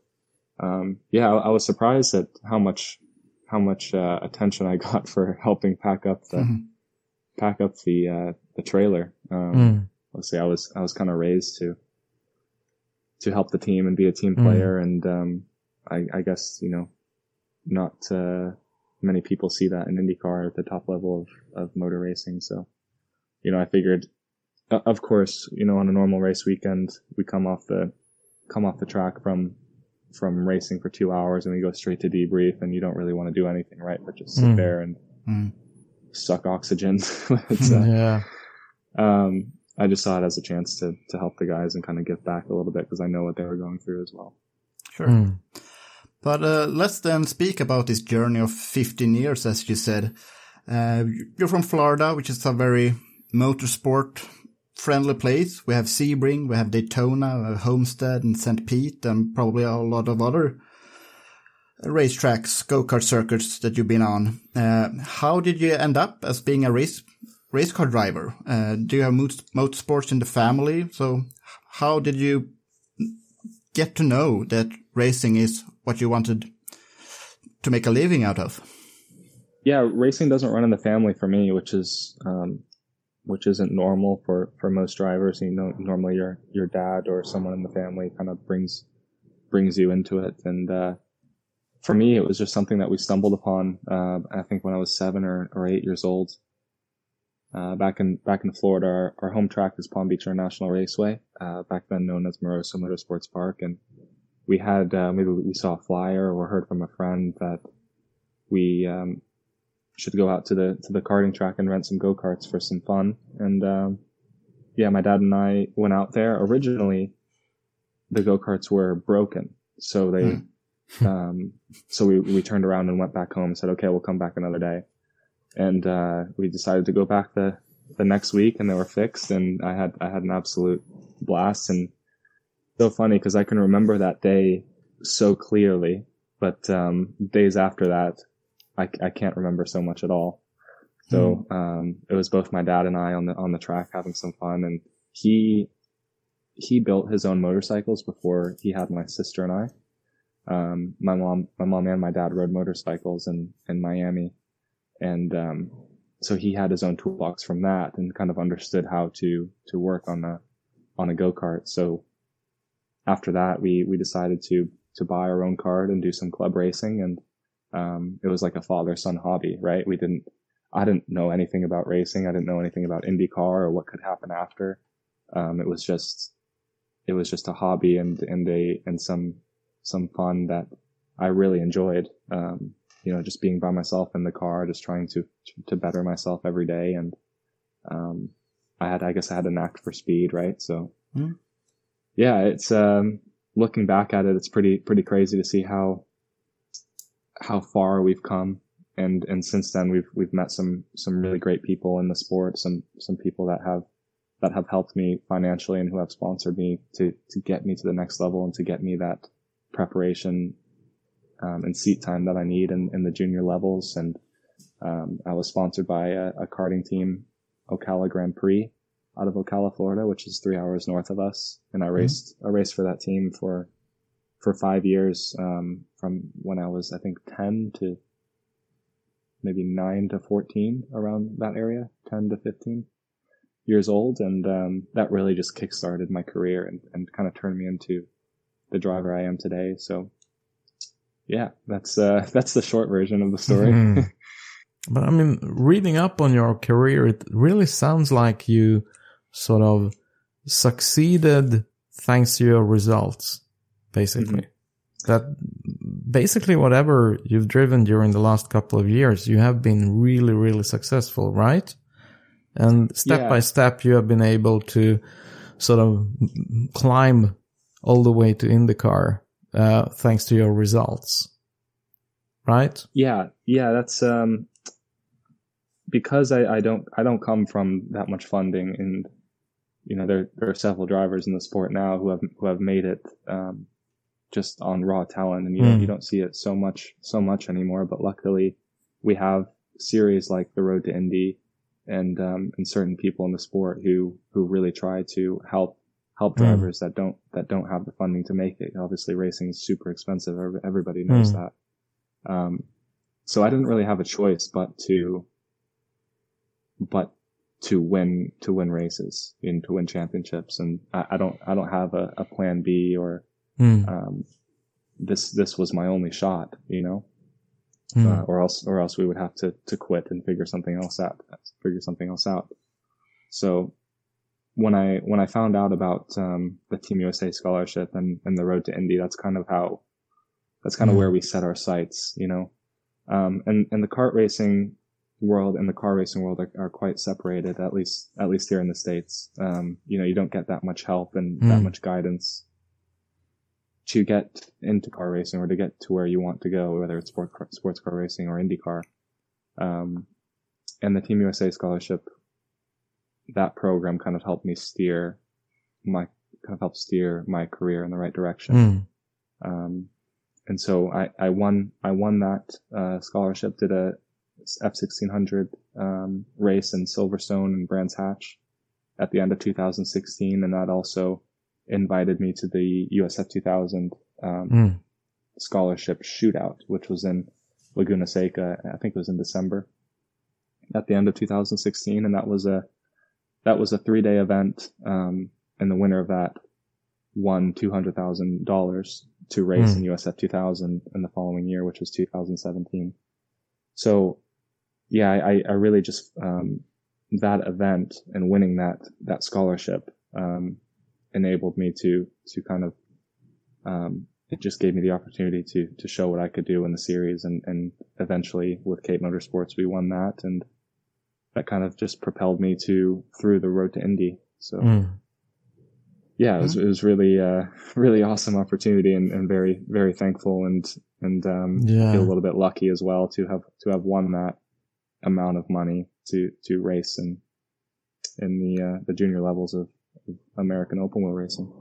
[0.60, 2.98] um, yeah, I, I was surprised at how much
[3.46, 6.66] how much uh, attention I got for helping pack up the Mhm.
[7.38, 9.12] pack up the uh, the trailer.
[9.30, 9.88] Um, Mm.
[10.12, 11.76] let's say I was I was kind of raised to
[13.20, 14.42] to help the team and be a team Mm.
[14.42, 15.42] player, and um,
[15.90, 16.88] I, I guess you know
[17.64, 18.52] not uh,
[19.02, 22.40] many people see that in IndyCar at the top level of of motor racing.
[22.40, 22.66] So
[23.42, 24.06] you know I figured,
[24.70, 27.92] uh, of course, you know on a normal race weekend we come off the
[28.48, 29.54] come off the track from
[30.14, 33.12] from racing for two hours and we go straight to debrief and you don't really
[33.12, 34.56] want to do anything right but just sit Mm.
[34.56, 34.96] there and
[35.28, 35.52] Mm.
[36.12, 36.94] suck oxygen
[37.50, 38.22] It's, uh, yeah
[38.98, 41.98] um, I just saw it as a chance to to help the guys and kind
[41.98, 44.12] of give back a little bit because I know what they were going through as
[44.12, 44.35] well.
[44.92, 45.09] Sure.
[45.09, 45.38] Mm.
[46.22, 50.14] But uh, let's then speak about this journey of 15 years, as you said.
[50.66, 51.04] Uh,
[51.38, 52.94] you're from Florida, which is a very
[53.32, 54.26] motorsport
[54.74, 55.66] friendly place.
[55.66, 58.66] We have Sebring, we have Daytona, we have Homestead and St.
[58.66, 60.59] Pete, and probably a lot of other
[61.85, 64.40] racetracks, go-kart circuits that you've been on.
[64.54, 67.02] Uh, how did you end up as being a race
[67.56, 68.34] race car driver?
[68.46, 70.88] Uh, do you have mot- motorsports in the family?
[70.92, 71.22] So
[71.80, 72.50] how did you
[73.72, 76.50] get to know that racing is what you wanted
[77.62, 78.60] to make a living out of?
[79.64, 82.60] Yeah, racing doesn't run in the family for me, which is um,
[83.24, 85.40] which isn't normal for for most drivers.
[85.40, 88.84] You know, normally your your dad or someone in the family kind of brings
[89.50, 90.94] brings you into it, and uh,
[91.82, 93.78] for me, it was just something that we stumbled upon.
[93.90, 96.30] Uh, I think when I was seven or, or eight years old.
[97.54, 101.20] Uh, back in back in Florida, our, our home track is Palm Beach International Raceway,
[101.40, 103.78] uh, back then known as Moroso Motorsports Park, and
[104.46, 107.61] we had uh, maybe we saw a flyer or heard from a friend that
[108.50, 109.22] we um,
[109.96, 112.61] should go out to the to the karting track and rent some go karts for
[112.61, 113.16] some fun.
[113.38, 113.98] And um,
[114.76, 116.37] yeah, my dad and I went out there.
[116.37, 117.12] Originally,
[118.11, 120.42] the go karts were broken, so they
[121.06, 121.52] um,
[121.88, 124.35] so we we turned around and went back home and said, okay, we'll come back
[124.37, 124.82] another day.
[125.56, 127.58] And uh, we decided to go back the
[127.96, 129.30] the next week, and they were fixed.
[129.30, 130.82] And I had I had an absolute
[131.22, 131.88] blast and
[132.78, 134.64] so funny because I can remember that day
[135.02, 136.04] so clearly,
[136.40, 138.18] but um, days after that,
[138.76, 140.42] I, I can't remember so much at all.
[141.09, 144.14] So um, it was both my dad and I on the on the track having
[144.14, 144.80] some fun, and
[145.12, 145.68] he
[146.54, 149.68] he built his own motorcycles before he had my sister and I.
[150.52, 154.34] Um, my mom, my mom and my dad rode motorcycles in in Miami,
[155.01, 155.70] and um,
[156.22, 159.78] so he had his own toolbox from that and kind of understood how to to
[159.78, 160.40] work on a
[160.99, 161.68] on a go kart.
[161.68, 162.05] So
[163.07, 166.57] after that, we we decided to to buy our own kart and do some club
[166.57, 167.20] racing, and
[167.72, 169.86] um, it was like a father son hobby, right?
[169.86, 170.24] We didn't.
[170.72, 172.26] I didn't know anything about racing.
[172.26, 174.78] I didn't know anything about IndyCar or what could happen after.
[175.32, 176.32] Um, it was just,
[177.07, 179.36] it was just a hobby and, and a, and some,
[179.84, 180.66] some fun that
[181.18, 182.09] I really enjoyed.
[182.30, 182.74] Um,
[183.07, 185.24] you know, just being by myself in the car, just trying to,
[185.68, 186.94] to better myself every day.
[186.94, 187.14] And,
[187.90, 188.30] um,
[188.80, 190.61] I had, I guess I had a knack for speed, right?
[190.61, 191.38] So, Mm.
[192.16, 193.20] yeah, it's, um,
[193.54, 196.04] looking back at it, it's pretty, pretty crazy to see how,
[197.40, 198.61] how far we've come.
[198.98, 202.59] And, and since then we've, we've met some, some really great people in the sport,
[202.59, 203.82] some, some people that have,
[204.42, 207.86] that have helped me financially and who have sponsored me to, to get me to
[207.86, 209.26] the next level and to get me that
[209.72, 210.54] preparation,
[211.43, 213.97] um, and seat time that I need in, in the junior levels.
[213.97, 214.16] And,
[214.82, 217.24] um, I was sponsored by a, a karting team,
[217.70, 218.70] Ocala Grand Prix
[219.18, 221.59] out of Ocala, Florida, which is three hours north of us.
[221.72, 223.68] And I raced, I raced for that team for,
[224.41, 227.97] for five years, um, from when I was, I think, 10 to
[229.43, 232.84] maybe 9 to 14 around that area, 10 to 15
[233.64, 234.20] years old.
[234.20, 238.07] And, um, that really just kickstarted my career and, and kind of turned me into
[238.70, 239.76] the driver I am today.
[239.78, 240.11] So
[241.27, 243.72] yeah, that's, uh, that's the short version of the story.
[243.72, 244.11] Mhm.
[244.89, 248.85] But I mean, reading up on your career, it really sounds like you
[249.33, 249.93] sort of
[250.47, 251.64] succeeded
[252.03, 253.41] thanks to your results,
[253.93, 254.47] basically.
[255.07, 255.22] That
[256.11, 260.62] basically whatever you've driven during the last couple of years, you have been really, really
[260.62, 261.74] successful, right?
[262.55, 263.29] And step Yeah.
[263.29, 265.01] by step, you have been able to
[265.59, 266.07] sort of
[266.74, 267.35] climb
[267.83, 269.20] all the way to IndyCar,
[269.57, 271.32] uh, thanks to your results.
[272.46, 272.84] Right?
[272.92, 274.46] Yeah, yeah, that's um
[275.90, 279.07] because I, I don't I don't come from that much funding and
[279.84, 282.61] you know there there are several drivers in the sport now who have who have
[282.61, 283.66] made it um
[284.32, 285.80] just on raw talent and you don't Mm.
[285.80, 288.57] you don't see it so much so much anymore but luckily
[289.02, 289.46] we have
[289.78, 291.38] series like the road to Indy
[291.86, 295.78] and um and certain people in the sport who who really try to help
[296.18, 296.38] help Mm.
[296.44, 299.90] drivers that don't that don't have the funding to make it obviously racing is super
[299.90, 301.34] expensive everybody knows Mm.
[302.24, 302.62] that um,
[303.24, 305.24] so I didn't really have a choice but to,
[306.80, 307.12] but
[307.62, 310.60] to win, to win races and to win championships.
[310.60, 313.24] And I, I don't, I don't have a, a plan B or,
[313.58, 313.88] Mm.
[313.88, 314.24] um,
[315.00, 317.04] this, this was my only shot, you know,
[317.94, 318.06] Mm.
[318.06, 321.00] uh, or else, or else we would have to, to quit and figure something else
[321.00, 321.20] out,
[321.62, 322.52] figure something else out.
[323.30, 323.72] So
[324.57, 328.44] when I, when I found out about, um, the Team USA scholarship and, and the
[328.44, 329.80] road to Indy, that's kind of how,
[330.64, 330.98] that's kind of Mm.
[330.98, 332.50] where we set our sights, you know.
[333.09, 334.74] Um, and, and the kart racing
[335.20, 338.61] world and the car racing world are, are quite separated, at least, at least here
[338.61, 339.30] in the States.
[339.38, 341.64] Um, you know, you don't get that much help and that Mm.
[341.64, 342.44] much guidance
[343.86, 346.98] to get into car racing or to get to where you want to go, whether
[346.98, 348.82] it's sport sports car racing or IndyCar.
[349.59, 350.07] Um,
[350.82, 352.09] and the Team USA scholarship,
[353.35, 355.18] that program kind of helped me steer
[355.85, 356.07] my,
[356.45, 358.55] kind of helped steer my career in the right direction.
[359.43, 359.49] Mm.
[359.49, 359.89] Um,
[360.49, 363.93] and so I, I won, I won that, uh, scholarship, did a
[364.62, 365.49] F1600,
[365.79, 368.39] um, race in Silverstone and Brands Hatch
[368.99, 370.45] at the end of 2016.
[370.45, 371.22] And that also
[371.66, 374.79] invited me to the USF 2000, um, Mm.
[375.39, 377.29] scholarship shootout, which was in
[377.74, 378.59] Laguna Seca.
[378.72, 379.66] I think it was in December
[380.74, 382.05] at the end of 2016.
[382.05, 382.64] And that was a,
[383.47, 384.68] that was a three day event.
[384.84, 386.32] Um, and the winner of that
[387.14, 389.78] won $200,000 to race Hmm.
[389.78, 392.92] in USF 2000 in the following year, which was 2017.
[393.74, 394.18] So
[394.90, 396.61] yeah, I, I really just, um,
[397.12, 400.57] that event and winning that, that scholarship, um,
[401.14, 402.74] enabled me to, to kind of,
[403.64, 406.72] um, it just gave me the opportunity to, to show what I could do in
[406.72, 407.24] the series.
[407.24, 410.24] And, and eventually with Cape Motorsports, we won that.
[410.24, 410.44] And
[411.37, 414.18] that kind of just propelled me to, through the road to Indy.
[414.39, 414.89] So Mm.
[416.16, 417.45] yeah, it was, it was really, uh,
[417.76, 420.64] really awesome opportunity and, and very, very thankful and,
[421.03, 421.93] and, um, Yeah.
[421.93, 424.39] feel a little bit lucky as well to have, to have won that
[425.05, 427.18] amount of money to, to race and
[428.18, 429.68] in the, uh, the junior levels of,
[430.09, 431.53] of American open wheel racing.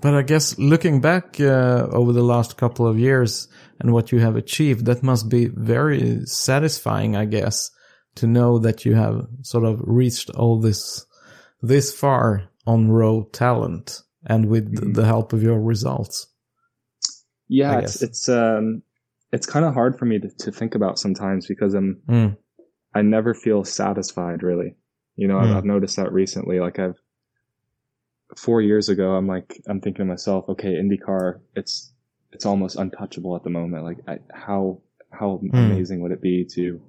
[0.00, 3.48] But I guess looking back uh, over the last couple of years
[3.80, 7.70] and what you have achieved, that must be very satisfying, I guess,
[8.16, 11.06] to know that you have sort of reached all this
[11.62, 14.94] this far on raw talent and with Mhm.
[14.94, 16.26] the help of your results.
[17.48, 18.82] Yeah, it's, it's, um,
[19.32, 22.36] it's kind of hard for me to, to think about sometimes because I'm, Mm.
[22.94, 24.76] I never feel satisfied really.
[25.16, 25.56] You know, I've, Mm.
[25.56, 26.60] I've noticed that recently.
[26.60, 27.00] Like I've,
[28.36, 31.92] four years ago, I'm like, I'm thinking to myself, okay, IndyCar, it's,
[32.32, 33.84] it's almost untouchable at the moment.
[33.84, 35.54] Like I, how, how Mm.
[35.54, 36.80] amazing would it be to,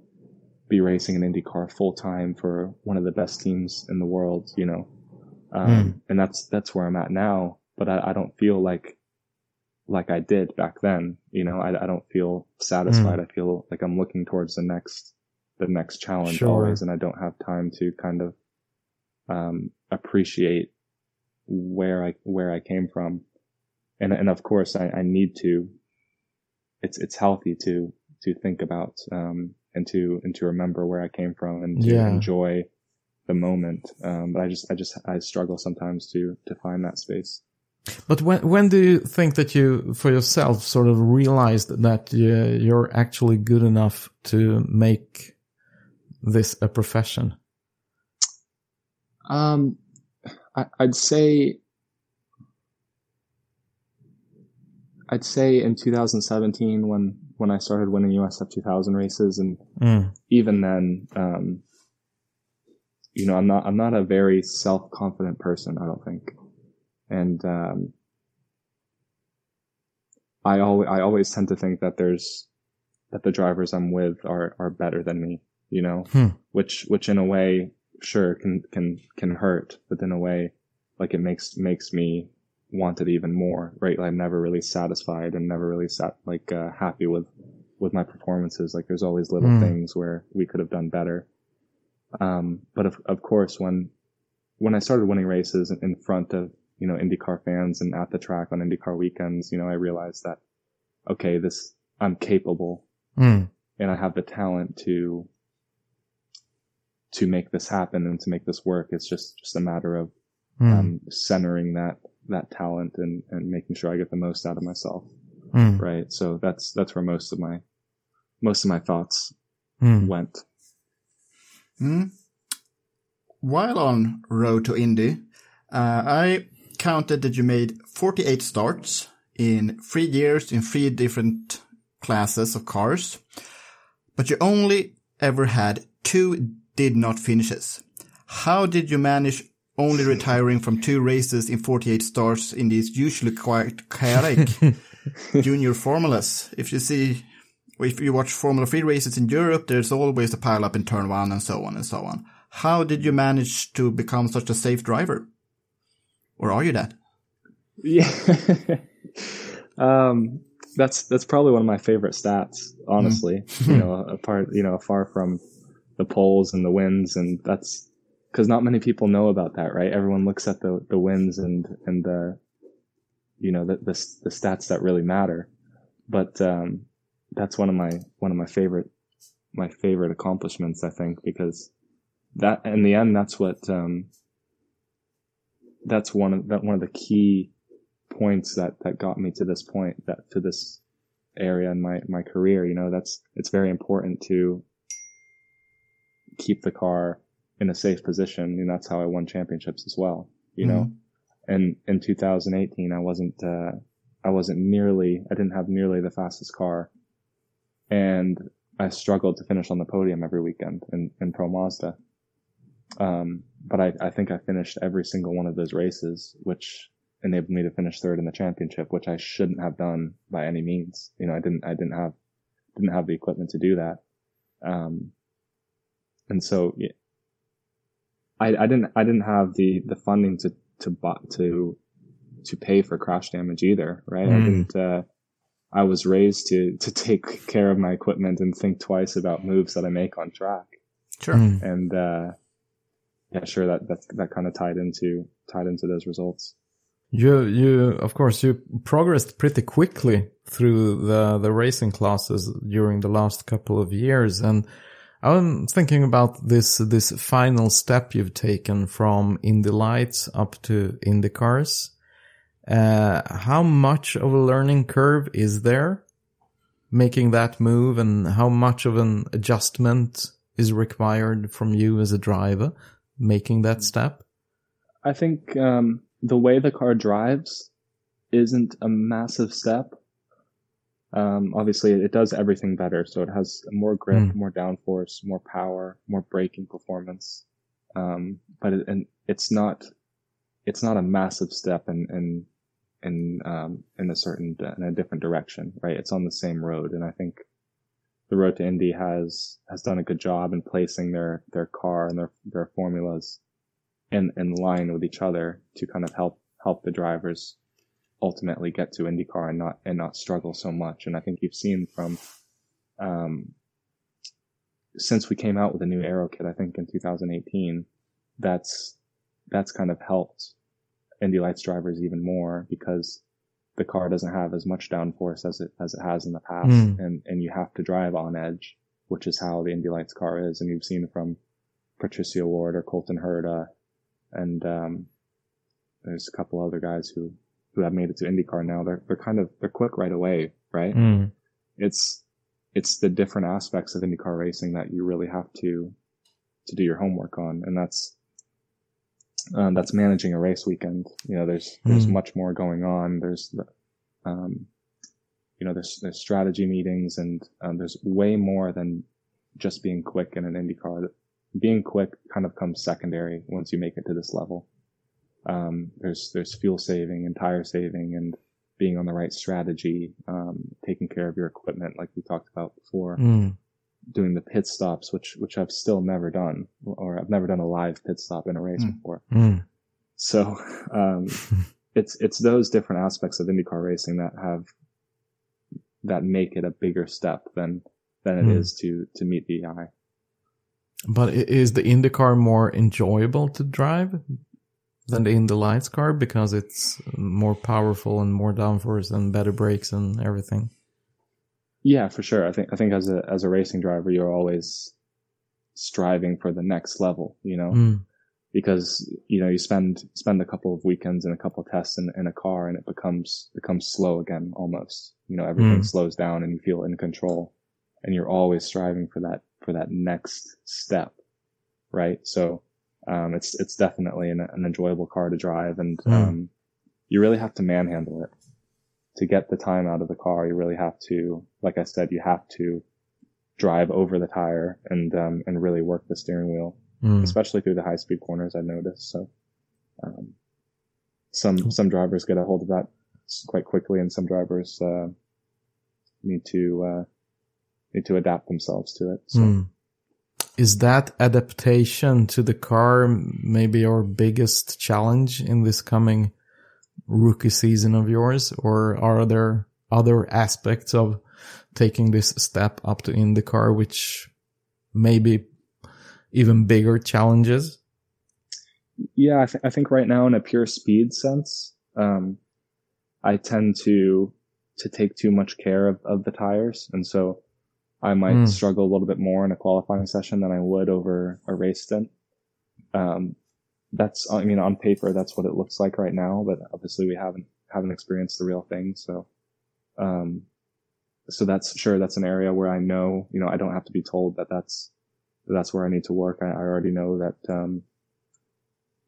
[0.67, 4.49] be racing an IndyCar full time for one of the best teams in the world,
[4.57, 4.87] you know.
[5.51, 8.97] Um, and that's, that's where I'm at now, but I, I don't feel like,
[9.87, 13.19] like I did back then, you know, I, I don't feel satisfied.
[13.19, 15.13] I feel like I'm looking towards the next,
[15.59, 16.49] the next challenge Sure.
[16.49, 18.33] always, and I don't have time to kind of,
[19.29, 20.71] um, appreciate
[21.47, 23.21] where I, where I came from.
[23.99, 25.69] And, and of course I, I need to,
[26.81, 27.93] it's, it's healthy to,
[28.23, 31.91] to think about, um, and to, and to remember where I came from and to
[31.95, 32.07] Yeah.
[32.07, 32.63] enjoy
[33.27, 33.91] the moment.
[34.03, 37.41] Um, but I just, I just, I struggle sometimes to, to find that space.
[38.07, 42.35] But when when do you think that you, for yourself, sort of realized that you,
[42.59, 45.35] you're actually good enough to make
[46.23, 47.35] this a profession?
[49.29, 49.77] Um,
[50.55, 51.59] I, I'd say,
[55.09, 60.13] I'd say in 2017 when, when I started winning USF 2000 races and Mm.
[60.29, 61.63] even then, um,
[63.13, 66.31] you know, I'm not, I'm not a very self-confident person, I don't think.
[67.09, 67.93] And, um,
[70.43, 72.47] I always, I always tend to think that there's,
[73.11, 76.27] that the drivers I'm with are, are better than me, you know, Hmm.
[76.51, 77.71] which, which in a way,
[78.01, 80.51] sure, can, can, can hurt, but in a way,
[80.99, 82.29] like it makes, makes me
[82.77, 83.99] want it even more, right?
[83.99, 87.25] I'm never really satisfied and never really sat, like, uh, happy with,
[87.79, 88.73] with my performances.
[88.73, 89.59] Like there's always little Mm.
[89.59, 91.27] things where we could have done better.
[92.19, 93.89] Um, but of, of course, when,
[94.57, 98.11] when I started winning races in- in front of, you know, IndyCar fans and at
[98.11, 100.39] the track on IndyCar weekends, you know, I realized that,
[101.09, 102.85] okay, this, I'm capable
[103.17, 103.49] Mm.
[103.79, 105.27] and I have the talent to,
[107.13, 108.89] to make this happen and to make this work.
[108.91, 110.11] It's just, just a matter of,
[110.61, 110.79] Mm.
[110.79, 111.97] um, centering that,
[112.29, 115.03] that talent and, and making sure I get the most out of myself.
[115.53, 115.79] Mm.
[115.79, 116.11] Right.
[116.11, 117.59] So that's, that's where most of my,
[118.41, 119.33] most of my thoughts
[119.81, 120.07] Mm.
[120.07, 120.37] went.
[121.81, 122.11] Mm.
[123.41, 125.17] While on Road to Indy,
[125.71, 126.47] uh, I
[126.77, 131.61] counted that you made 48 starts in three years in three different
[132.01, 133.19] classes of cars,
[134.15, 137.83] but you only ever had two did not finishes.
[138.27, 139.43] How did you manage
[139.77, 144.49] only retiring from two races in 48 starts in these usually quite chaotic
[145.41, 146.53] junior formulas?
[146.57, 147.23] If you see
[147.79, 151.09] if you watch Formula 3 races in Europe, there's always a pile up in turn
[151.09, 152.25] one and so on and so on.
[152.49, 155.27] How did you manage to become such a safe driver?
[156.37, 156.93] Or are you that?
[157.83, 158.09] Yeah.
[159.77, 160.41] um,
[160.77, 165.05] that's, that's probably one of my favorite stats, honestly, you know, apart, you know, far
[165.05, 165.39] from
[165.97, 167.15] the poles and the wins.
[167.17, 167.89] And that's
[168.35, 169.93] because not many people know about that, right?
[169.93, 172.37] Everyone looks at the, the wins and, and the,
[173.39, 175.47] you know, the, the, the stats that really matter.
[176.09, 176.81] But, um,
[177.31, 178.89] that's one of my, one of my favorite,
[179.53, 181.71] my favorite accomplishments, I think, because
[182.35, 184.07] that, in the end, that's what, um,
[185.85, 187.51] that's one of that one of the key
[188.11, 190.81] points that that got me to this point that to this
[191.37, 194.63] area in my my career you know that's it's very important to
[196.39, 197.19] keep the car
[197.59, 200.91] in a safe position and that's how I won championships as well you know
[201.47, 203.71] and in 2018 I wasn't uh
[204.23, 206.89] I wasn't nearly I didn't have nearly the fastest car
[207.89, 208.37] and
[208.79, 211.95] I struggled to finish on the podium every weekend in in Pro Mazda
[212.99, 216.89] um, but I, I think I finished every single one of those races, which
[217.23, 220.61] enabled me to finish third in the championship, which I shouldn't have done by any
[220.61, 221.11] means.
[221.17, 222.13] You know, I didn't, I didn't have,
[222.75, 223.97] didn't have the equipment to do that.
[224.65, 225.11] Um,
[226.29, 226.91] and so yeah,
[228.39, 231.77] I, I didn't, I didn't have the, the funding to, to, bu- to,
[232.45, 234.27] to pay for crash damage either, right?
[234.27, 234.45] I Mm.
[234.45, 235.01] didn't, uh,
[235.73, 239.73] I was raised to, to take care of my equipment and think twice about moves
[239.73, 240.65] that I make on track
[241.21, 241.35] Sure.
[241.35, 241.61] Mm.
[241.63, 242.31] and uh
[243.31, 246.55] yeah sure that that that kind of tied into tied into those results
[247.11, 253.07] You, you, of course, you progressed pretty quickly through the, the racing classes during the
[253.19, 254.41] last couple of years.
[254.41, 254.65] And
[255.25, 261.89] I'm thinking about this, this final step you've taken from Indy Lights up to IndyCars.
[262.67, 266.03] Uh, how much of a learning curve is there
[266.91, 272.17] making that move and how much of an adjustment is required from you as a
[272.17, 272.71] driver
[273.17, 274.23] making that step?
[275.05, 277.69] i think um the way the car drives
[278.31, 279.93] isn't a massive step
[281.15, 283.05] um obviously it does everything better.
[283.05, 284.35] So it has more grip Mm.
[284.35, 287.45] more downforce more power more braking performance.
[287.95, 289.85] Um but it, and it's not
[290.65, 292.45] it's not a massive step in in
[293.03, 295.97] in um in a certain in a different direction right?
[295.97, 296.91] It's on the same road.
[296.93, 297.37] And i think
[298.29, 302.07] the Road to Indy has has done a good job in placing their their car
[302.07, 303.39] and their their formulas
[304.11, 307.57] in in line with each other to kind of help help the drivers
[308.21, 311.05] ultimately get to IndyCar and not and not struggle so much.
[311.05, 312.17] And I think you've seen from
[312.99, 313.53] um,
[314.97, 317.85] since we came out with a new aero kit, I think in 2018,
[318.39, 318.97] that's
[319.49, 320.53] that's kind of helped
[321.21, 323.21] Indy Lights drivers even more because
[323.77, 326.69] the car doesn't have as much downforce as it as it has in the past,
[326.69, 326.99] Mm.
[326.99, 330.39] and and you have to drive on edge, which is how the Indy Lights car
[330.39, 331.37] is, and you've seen from
[332.01, 333.67] Pato O'Ward or Colton Herta,
[334.31, 335.05] and um,
[336.03, 337.33] there's a couple other guys who
[337.75, 338.83] who have made it to IndyCar now.
[338.83, 340.95] They're they're kind of they're quick right away, right?
[340.95, 341.31] Mm.
[341.77, 342.23] It's
[342.73, 345.93] it's the different aspects of IndyCar racing that you really have to
[346.67, 348.15] to do your homework on, and that's
[349.53, 351.07] um, that's managing a race weekend.
[351.27, 352.13] You know, there's there's Mm.
[352.13, 353.19] much more going on.
[353.19, 353.65] There's the,
[354.25, 354.65] um,
[355.59, 359.03] you know, there's there's strategy meetings, and um, there's way more than
[359.57, 361.07] just being quick in an IndyCar.
[361.59, 364.67] Being quick kind of comes secondary once you make it to this level.
[365.45, 368.35] Um, there's there's fuel saving and tire saving and
[368.77, 372.75] being on the right strategy, um, taking care of your equipment, like we talked about
[372.75, 373.55] before Mm.
[374.11, 377.67] doing the pit stops, which which I've still never done, or I've never done a
[377.67, 378.95] live pit stop in a race Mm.
[378.95, 379.21] before.
[379.31, 379.65] Mm.
[380.17, 380.57] So
[380.91, 381.27] um,
[381.95, 384.65] it's it's those different aspects of IndyCar racing that have
[386.03, 387.81] that make it a bigger step than
[388.23, 388.57] than it Mm.
[388.59, 389.87] is to to meet the eye.
[391.07, 394.19] But is the IndyCar more enjoyable to drive
[395.07, 399.51] than in the Indy Lights car because it's more powerful and more downforce and better
[399.51, 400.69] brakes and everything?
[401.83, 402.47] Yeah, for sure.
[402.47, 404.93] I think I think as a as a racing driver, you're always
[405.75, 407.37] striving for the next level.
[407.43, 408.05] You know, Mm.
[408.53, 411.97] because you know you spend spend a couple of weekends and a couple of tests
[411.97, 415.85] in, in a car and it becomes becomes slow again almost you know everything Mm.
[415.85, 417.53] slows down and you feel in control
[418.03, 421.13] and you're always striving for that for that next step
[421.91, 422.61] right so
[423.07, 426.11] um, it's it's definitely an, an enjoyable car to drive and Mm.
[426.27, 426.49] um,
[427.09, 428.29] you really have to manhandle it
[429.17, 432.11] to get the time out of the car you really have to like i said
[432.11, 432.83] you have to
[433.57, 437.23] drive over the tire and um, and really work the steering wheel Mm.
[437.23, 438.55] especially through the high speed corners.
[438.55, 439.11] I've noticed.
[439.11, 439.29] So,
[440.03, 440.33] um,
[441.31, 442.87] some some drivers get a hold of that
[443.47, 445.07] quite quickly, and some drivers uh,
[446.23, 447.03] need to uh,
[447.93, 449.21] need to adapt themselves to it.
[449.27, 449.69] So, Mm.
[450.57, 456.31] Is that adaptation to the car maybe your biggest challenge in this coming
[457.07, 461.19] rookie season of yours, or are there other aspects of
[461.73, 464.29] taking this step up to IndyCar which
[464.93, 465.45] maybe
[466.31, 467.79] even bigger challenges?
[469.15, 472.37] yeah, I, th- I think right now in a pure speed sense, um,
[473.23, 474.31] I tend to
[474.77, 477.41] to take too much care of, of the tires, and so
[478.05, 478.47] I might Mm.
[478.47, 481.81] struggle a little bit more in a qualifying session than I would over a race
[481.81, 482.09] stint.
[482.93, 483.35] Um,
[483.93, 487.15] that's I mean on paper that's what it looks like right now, but obviously we
[487.15, 489.27] haven't haven't experienced the real thing, so
[489.97, 490.43] um,
[491.29, 493.91] so that's sure that's an area where I know you know I don't have to
[493.91, 494.91] be told that that's
[495.47, 496.39] that's where I need to work.
[496.41, 497.83] I, I already know that um,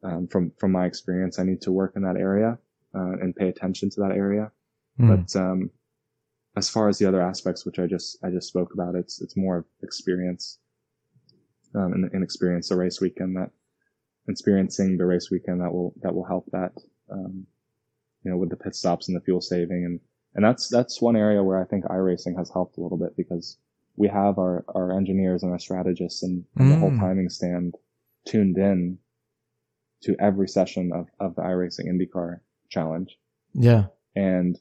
[0.04, 2.58] um, from from my experience, I need to work in that area
[2.96, 4.52] uh, and pay attention to that area.
[5.00, 5.08] Mm.
[5.10, 5.70] But um,
[6.58, 9.38] as far as the other aspects, which I just I just spoke about, it's it's
[9.38, 10.58] more of experience
[11.76, 13.52] um, and, and experience the race weekend that
[14.28, 16.74] experiencing the race weekend that will that will help that
[17.12, 17.46] um,
[18.24, 20.00] you know with the pit stops and the fuel saving and
[20.36, 23.58] and that's that's one area where I think iRacing has helped a little bit because
[23.96, 27.00] we have our our engineers and our strategists and, and the whole Mm.
[27.00, 27.76] timing stand
[28.26, 28.98] tuned in
[30.02, 32.40] to every session of, of the iRacing IndyCar
[32.70, 33.18] challenge
[33.54, 33.86] Yeah.
[34.16, 34.60] and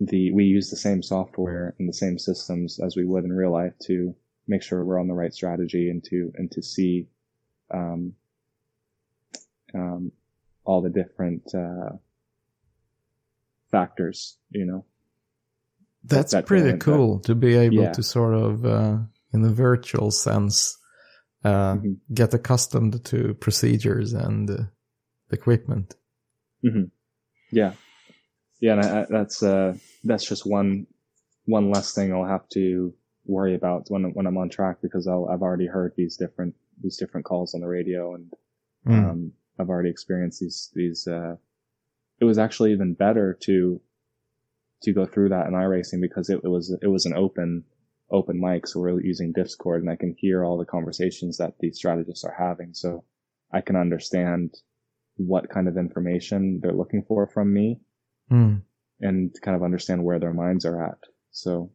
[0.00, 3.52] the we use the same software and the same systems as we would in real
[3.52, 4.14] life to
[4.48, 7.06] make sure we're on the right strategy and to and to see
[7.72, 8.14] um,
[9.74, 10.10] um,
[10.64, 11.90] all the different uh,
[13.70, 14.84] factors, you know.
[16.04, 17.92] That's that pretty cool to be able Yeah.
[17.92, 18.98] to sort of, uh,
[19.34, 20.76] in a virtual sense,
[21.44, 21.98] uh, Mhm.
[22.14, 24.64] get accustomed to procedures and uh,
[25.30, 25.94] equipment.
[27.52, 27.74] Yeah,
[28.60, 30.86] yeah, and I, I, that's uh, that's just one
[31.46, 32.94] one less thing I'll have to
[33.26, 36.96] worry about when when I'm on track because I'll, I've already heard these different these
[36.96, 38.32] different calls on the radio and
[38.86, 39.10] Mm.
[39.10, 41.06] um, I've already experienced these these.
[41.06, 41.36] Uh,
[42.18, 43.80] it was actually even better to
[44.82, 47.64] to go through that in iRacing because it, it was it was an open
[48.10, 51.76] open mic, so we're using Discord, and I can hear all the conversations that these
[51.76, 53.04] strategists are having, so
[53.52, 54.54] I can understand
[55.16, 57.80] what kind of information they're looking for from me
[58.30, 58.62] Mm.
[59.00, 60.98] and kind of understand where their minds are at.
[61.32, 61.70] So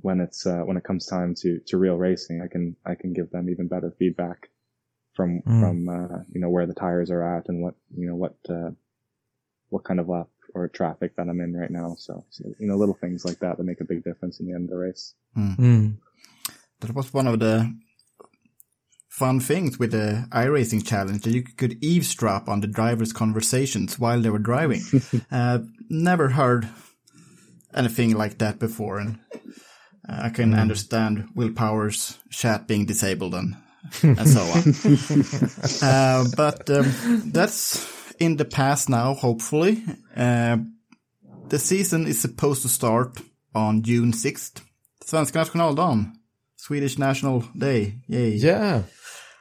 [0.00, 3.12] when it's uh, when it comes time to to real racing, I can I can
[3.12, 4.48] give them even better feedback
[5.14, 5.60] from Mm.
[5.60, 8.70] from uh, you know where the tires are at and what you know what uh,
[9.70, 11.96] what kind of lap or traffic that I'm in right now.
[11.98, 14.54] So, so you know little things like that that make a big difference in the
[14.54, 15.14] end of the race.
[15.36, 15.96] Mm.
[16.80, 17.72] That was one of the
[19.14, 24.20] fun things with the iRacing challenge that you could eavesdrop on the drivers' conversations while
[24.20, 24.82] they were driving.
[25.30, 26.68] uh, never heard
[27.72, 29.20] anything like that before, and
[30.08, 33.56] uh, I can understand Will Power's chat being disabled and
[34.02, 35.88] and so on.
[35.88, 39.84] uh, but um, that's in the past now, hopefully.
[40.16, 40.56] Uh,
[41.50, 43.20] the season is supposed to start
[43.54, 44.60] on June 6th.
[45.04, 46.14] Svenska nationaldagen.
[46.56, 47.98] Swedish National Day.
[48.08, 48.36] Yay.
[48.36, 48.84] Yeah.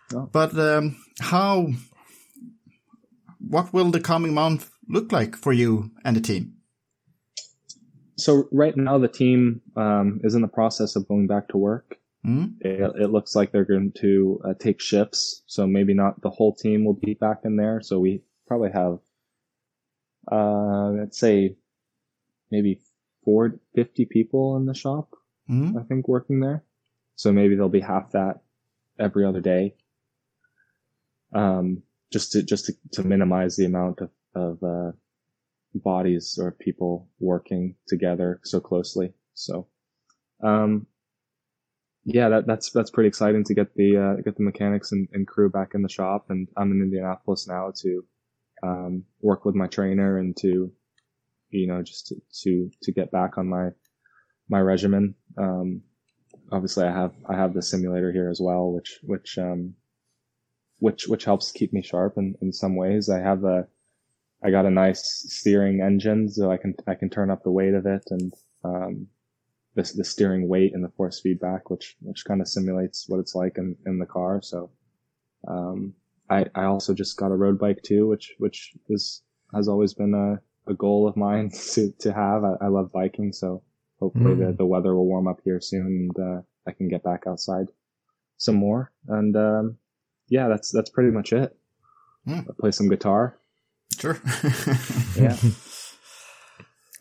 [0.09, 1.67] But um, how,
[3.39, 6.55] what will the coming month look like for you and the team?
[8.17, 11.97] So right now the team um, is in the process of going back to work.
[12.23, 12.45] Hmm?
[12.61, 16.55] It, it looks like they're going to uh, take shifts, so maybe not the whole
[16.55, 17.81] team will be back in there.
[17.81, 18.99] So we probably have,
[20.31, 21.57] uh, let's say,
[22.49, 22.79] maybe
[23.25, 25.09] four, 50 people in the shop.
[25.47, 25.77] Hmm?
[25.77, 26.63] I think working there.
[27.15, 28.41] So maybe there'll be half that
[28.97, 29.75] every other day.
[31.33, 34.91] Um, just to just to, to minimize the amount of of uh,
[35.75, 39.13] bodies or people working together so closely.
[39.33, 39.67] So,
[40.43, 40.87] um,
[42.05, 45.27] yeah, that, that's that's pretty exciting to get the uh, get the mechanics and, and
[45.27, 46.25] crew back in the shop.
[46.29, 48.05] And I'm in Indianapolis now to
[48.61, 50.71] um, work with my trainer and to
[51.49, 53.69] you know just to to, to get back on my
[54.49, 55.15] my regimen.
[55.37, 55.81] Um,
[56.51, 59.75] obviously, I have I have the simulator here as well, which which um,
[60.83, 63.09] which which helps keep me sharp in, in some ways.
[63.09, 63.65] I have a
[64.43, 67.73] I got a nice steering engine, so I can I can turn up the weight
[67.73, 68.33] of it and
[68.65, 69.07] um,
[69.75, 73.33] the the steering weight and the force feedback, which which kind of simulates what it's
[73.33, 74.41] like in, in the car.
[74.41, 74.71] So
[75.47, 75.93] um,
[76.29, 79.21] I I also just got a road bike too, which which is
[79.55, 82.43] has always been a, a goal of mine to to have.
[82.43, 83.63] I, I love biking, so
[84.01, 87.23] hopefully the, the weather will warm up here soon and uh, I can get back
[87.25, 87.67] outside
[88.35, 88.91] some more.
[89.07, 89.77] And um,
[90.29, 91.55] yeah, that's that's pretty much it.
[92.25, 92.39] Hmm.
[92.39, 93.37] I play some guitar.
[93.99, 94.19] Sure.
[95.15, 95.35] Yeah.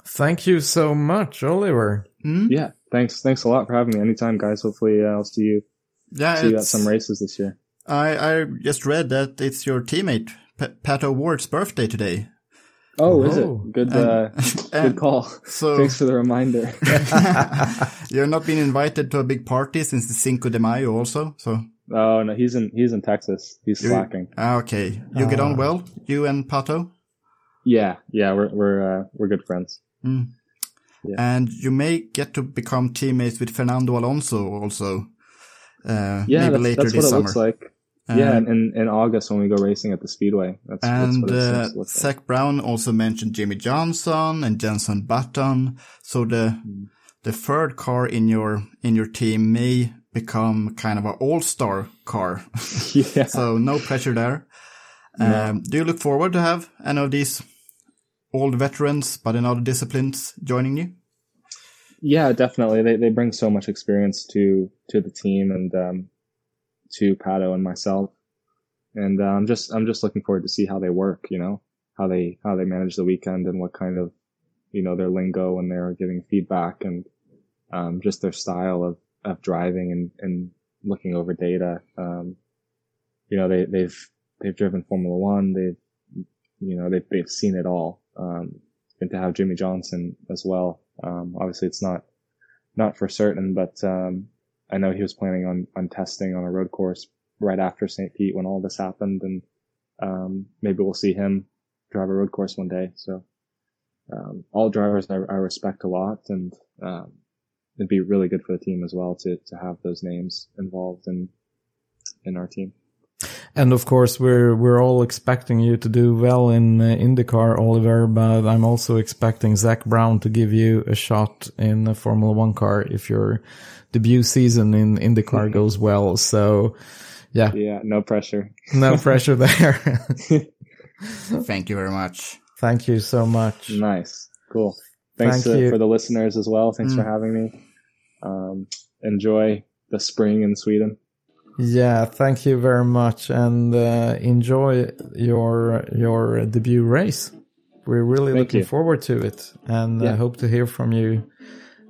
[0.07, 2.07] Thank you so much, Oliver.
[2.23, 2.49] Hmm?
[2.51, 2.73] yeah.
[2.91, 3.23] Thanks.
[3.23, 4.01] Thanks a lot for having me.
[4.01, 4.61] Anytime, guys.
[4.63, 5.63] Hopefully, uh, I'll see you
[6.11, 7.57] Yeah, see you at some races this year.
[7.87, 12.29] I, I just read that it's your teammate, P- Pat O'Ward's birthday today.
[12.99, 13.63] Oh, is Oh.
[13.67, 13.73] it?
[13.73, 13.93] Good.
[13.95, 14.29] Uh,
[14.73, 15.23] and- good call.
[15.47, 16.71] So Thanks for the reminder.
[18.11, 21.35] you're not been invited to a big party since the Cinco de Mayo also.
[21.39, 23.59] So oh no, he's in he's in Texas.
[23.65, 24.29] He's slacking.
[24.37, 26.91] Ah, okay, you get on well, you and Pato,
[27.65, 28.33] Yeah, yeah.
[28.33, 29.81] We're we're uh, we're good friends.
[31.05, 31.17] Yeah.
[31.19, 35.09] and you may get to become teammates with Fernando Alonso also.
[35.85, 37.23] Uh, Yeah, maybe that's, later that's what this it summer.
[37.23, 37.61] looks like.
[38.09, 40.59] yeah, Um, in, in August when we go racing at the speedway.
[40.67, 41.97] That's, that's And what it uh, seems to look like.
[42.03, 45.77] Zak Brown also mentioned Jimmie Johnson and Jenson Button.
[46.03, 46.85] So the Hmm.
[47.25, 51.89] the third car in your in your team may become kind of an all star
[52.05, 52.45] car.
[52.93, 53.27] yeah.
[53.27, 54.47] so no pressure there.
[55.21, 57.43] Um, do you look forward to have any of these
[58.33, 60.93] old veterans but in other disciplines joining you?
[62.01, 62.83] Yeah, definitely.
[62.83, 66.09] They they bring so much experience to to the team and um,
[66.95, 68.11] to Pato and myself,
[68.97, 71.27] and uh, I'm just I'm just looking forward to see how they work.
[71.31, 71.63] You know,
[71.97, 74.11] how they how they manage the weekend and what kind of
[74.73, 77.07] you know their lingo when they're giving feedback and
[77.73, 80.51] um, just their style of of driving and and
[80.85, 81.81] looking over data.
[81.97, 82.37] Um,
[83.29, 84.11] you know, they they've
[84.41, 85.53] they've driven Formula One.
[85.53, 86.25] They've
[86.61, 88.03] you know they've they've seen it all.
[88.17, 88.61] Um,
[89.03, 90.81] and to have Jimmie Johnson as well.
[91.03, 92.05] Um, obviously it's not,
[92.77, 94.29] not for certain, but, um,
[94.71, 97.09] I know he was planning on, on testing on a road course
[97.41, 98.15] right after St.
[98.15, 99.23] Pete when all this happened.
[99.23, 99.43] And,
[100.01, 101.47] um, maybe we'll see him
[101.91, 102.93] drive a road course one day.
[102.95, 103.25] So,
[104.13, 106.53] um, all drivers I, I respect a lot and,
[106.83, 107.13] um,
[107.79, 111.07] it'd be really good for the team as well to, to have those names involved
[111.07, 111.29] in,
[112.25, 112.73] in our team.
[113.55, 118.07] And of course, we're we're all expecting you to do well in uh, IndyCar, Oliver.
[118.07, 122.55] But I'm also expecting Zak Brown to give you a shot in a Formula One
[122.55, 123.43] car if your
[123.93, 126.17] debut season in IndyCar goes well.
[126.17, 126.77] So,
[127.33, 127.81] yeah, Yeah.
[127.85, 128.51] No pressure.
[128.75, 129.75] no pressure there.
[131.03, 132.41] Thank you very much.
[132.59, 133.71] Thank you so much.
[133.71, 134.31] Nice.
[134.51, 134.75] Cool.
[135.19, 135.71] Thanks Thank to, you.
[135.71, 136.73] for the listeners as well.
[136.73, 137.61] Thanks for having me.
[138.23, 138.67] Um,
[139.03, 140.97] enjoy the spring in Sweden.
[141.59, 147.31] Yeah, thank you very much, and uh, enjoy your your debut race.
[147.87, 148.67] We're really Thank looking you.
[148.67, 150.17] forward to it, and uh, Yeah.
[150.17, 151.23] hope to hear from you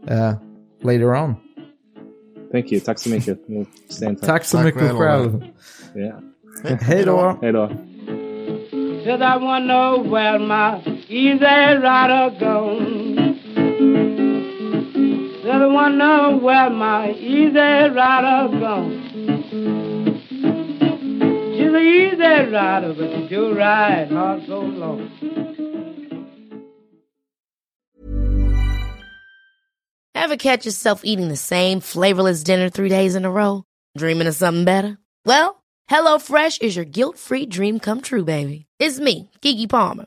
[0.09, 0.35] uh,
[0.83, 1.37] later on.
[2.51, 2.81] Thank you.
[2.81, 3.39] Tack så mycket.
[3.89, 4.27] Stay in touch.
[4.27, 5.45] Tack så mycket själv.
[5.95, 6.19] Yeah.
[6.81, 7.39] Hej då.
[7.43, 7.69] Hej då.
[9.05, 11.45] Said I wanna know where my easy
[11.77, 13.02] rider gone.
[15.71, 19.11] I know where my easy rider gone.
[21.55, 25.11] She's an easy rider, but she do ride hard so long.
[30.15, 33.65] Ever catch yourself eating the same flavorless dinner three days in a row?
[33.97, 34.99] Dreaming of something better?
[35.27, 38.67] Well, HelloFresh is your guilt-free dream come true, baby.
[38.79, 40.07] It's me, Keke Palmer.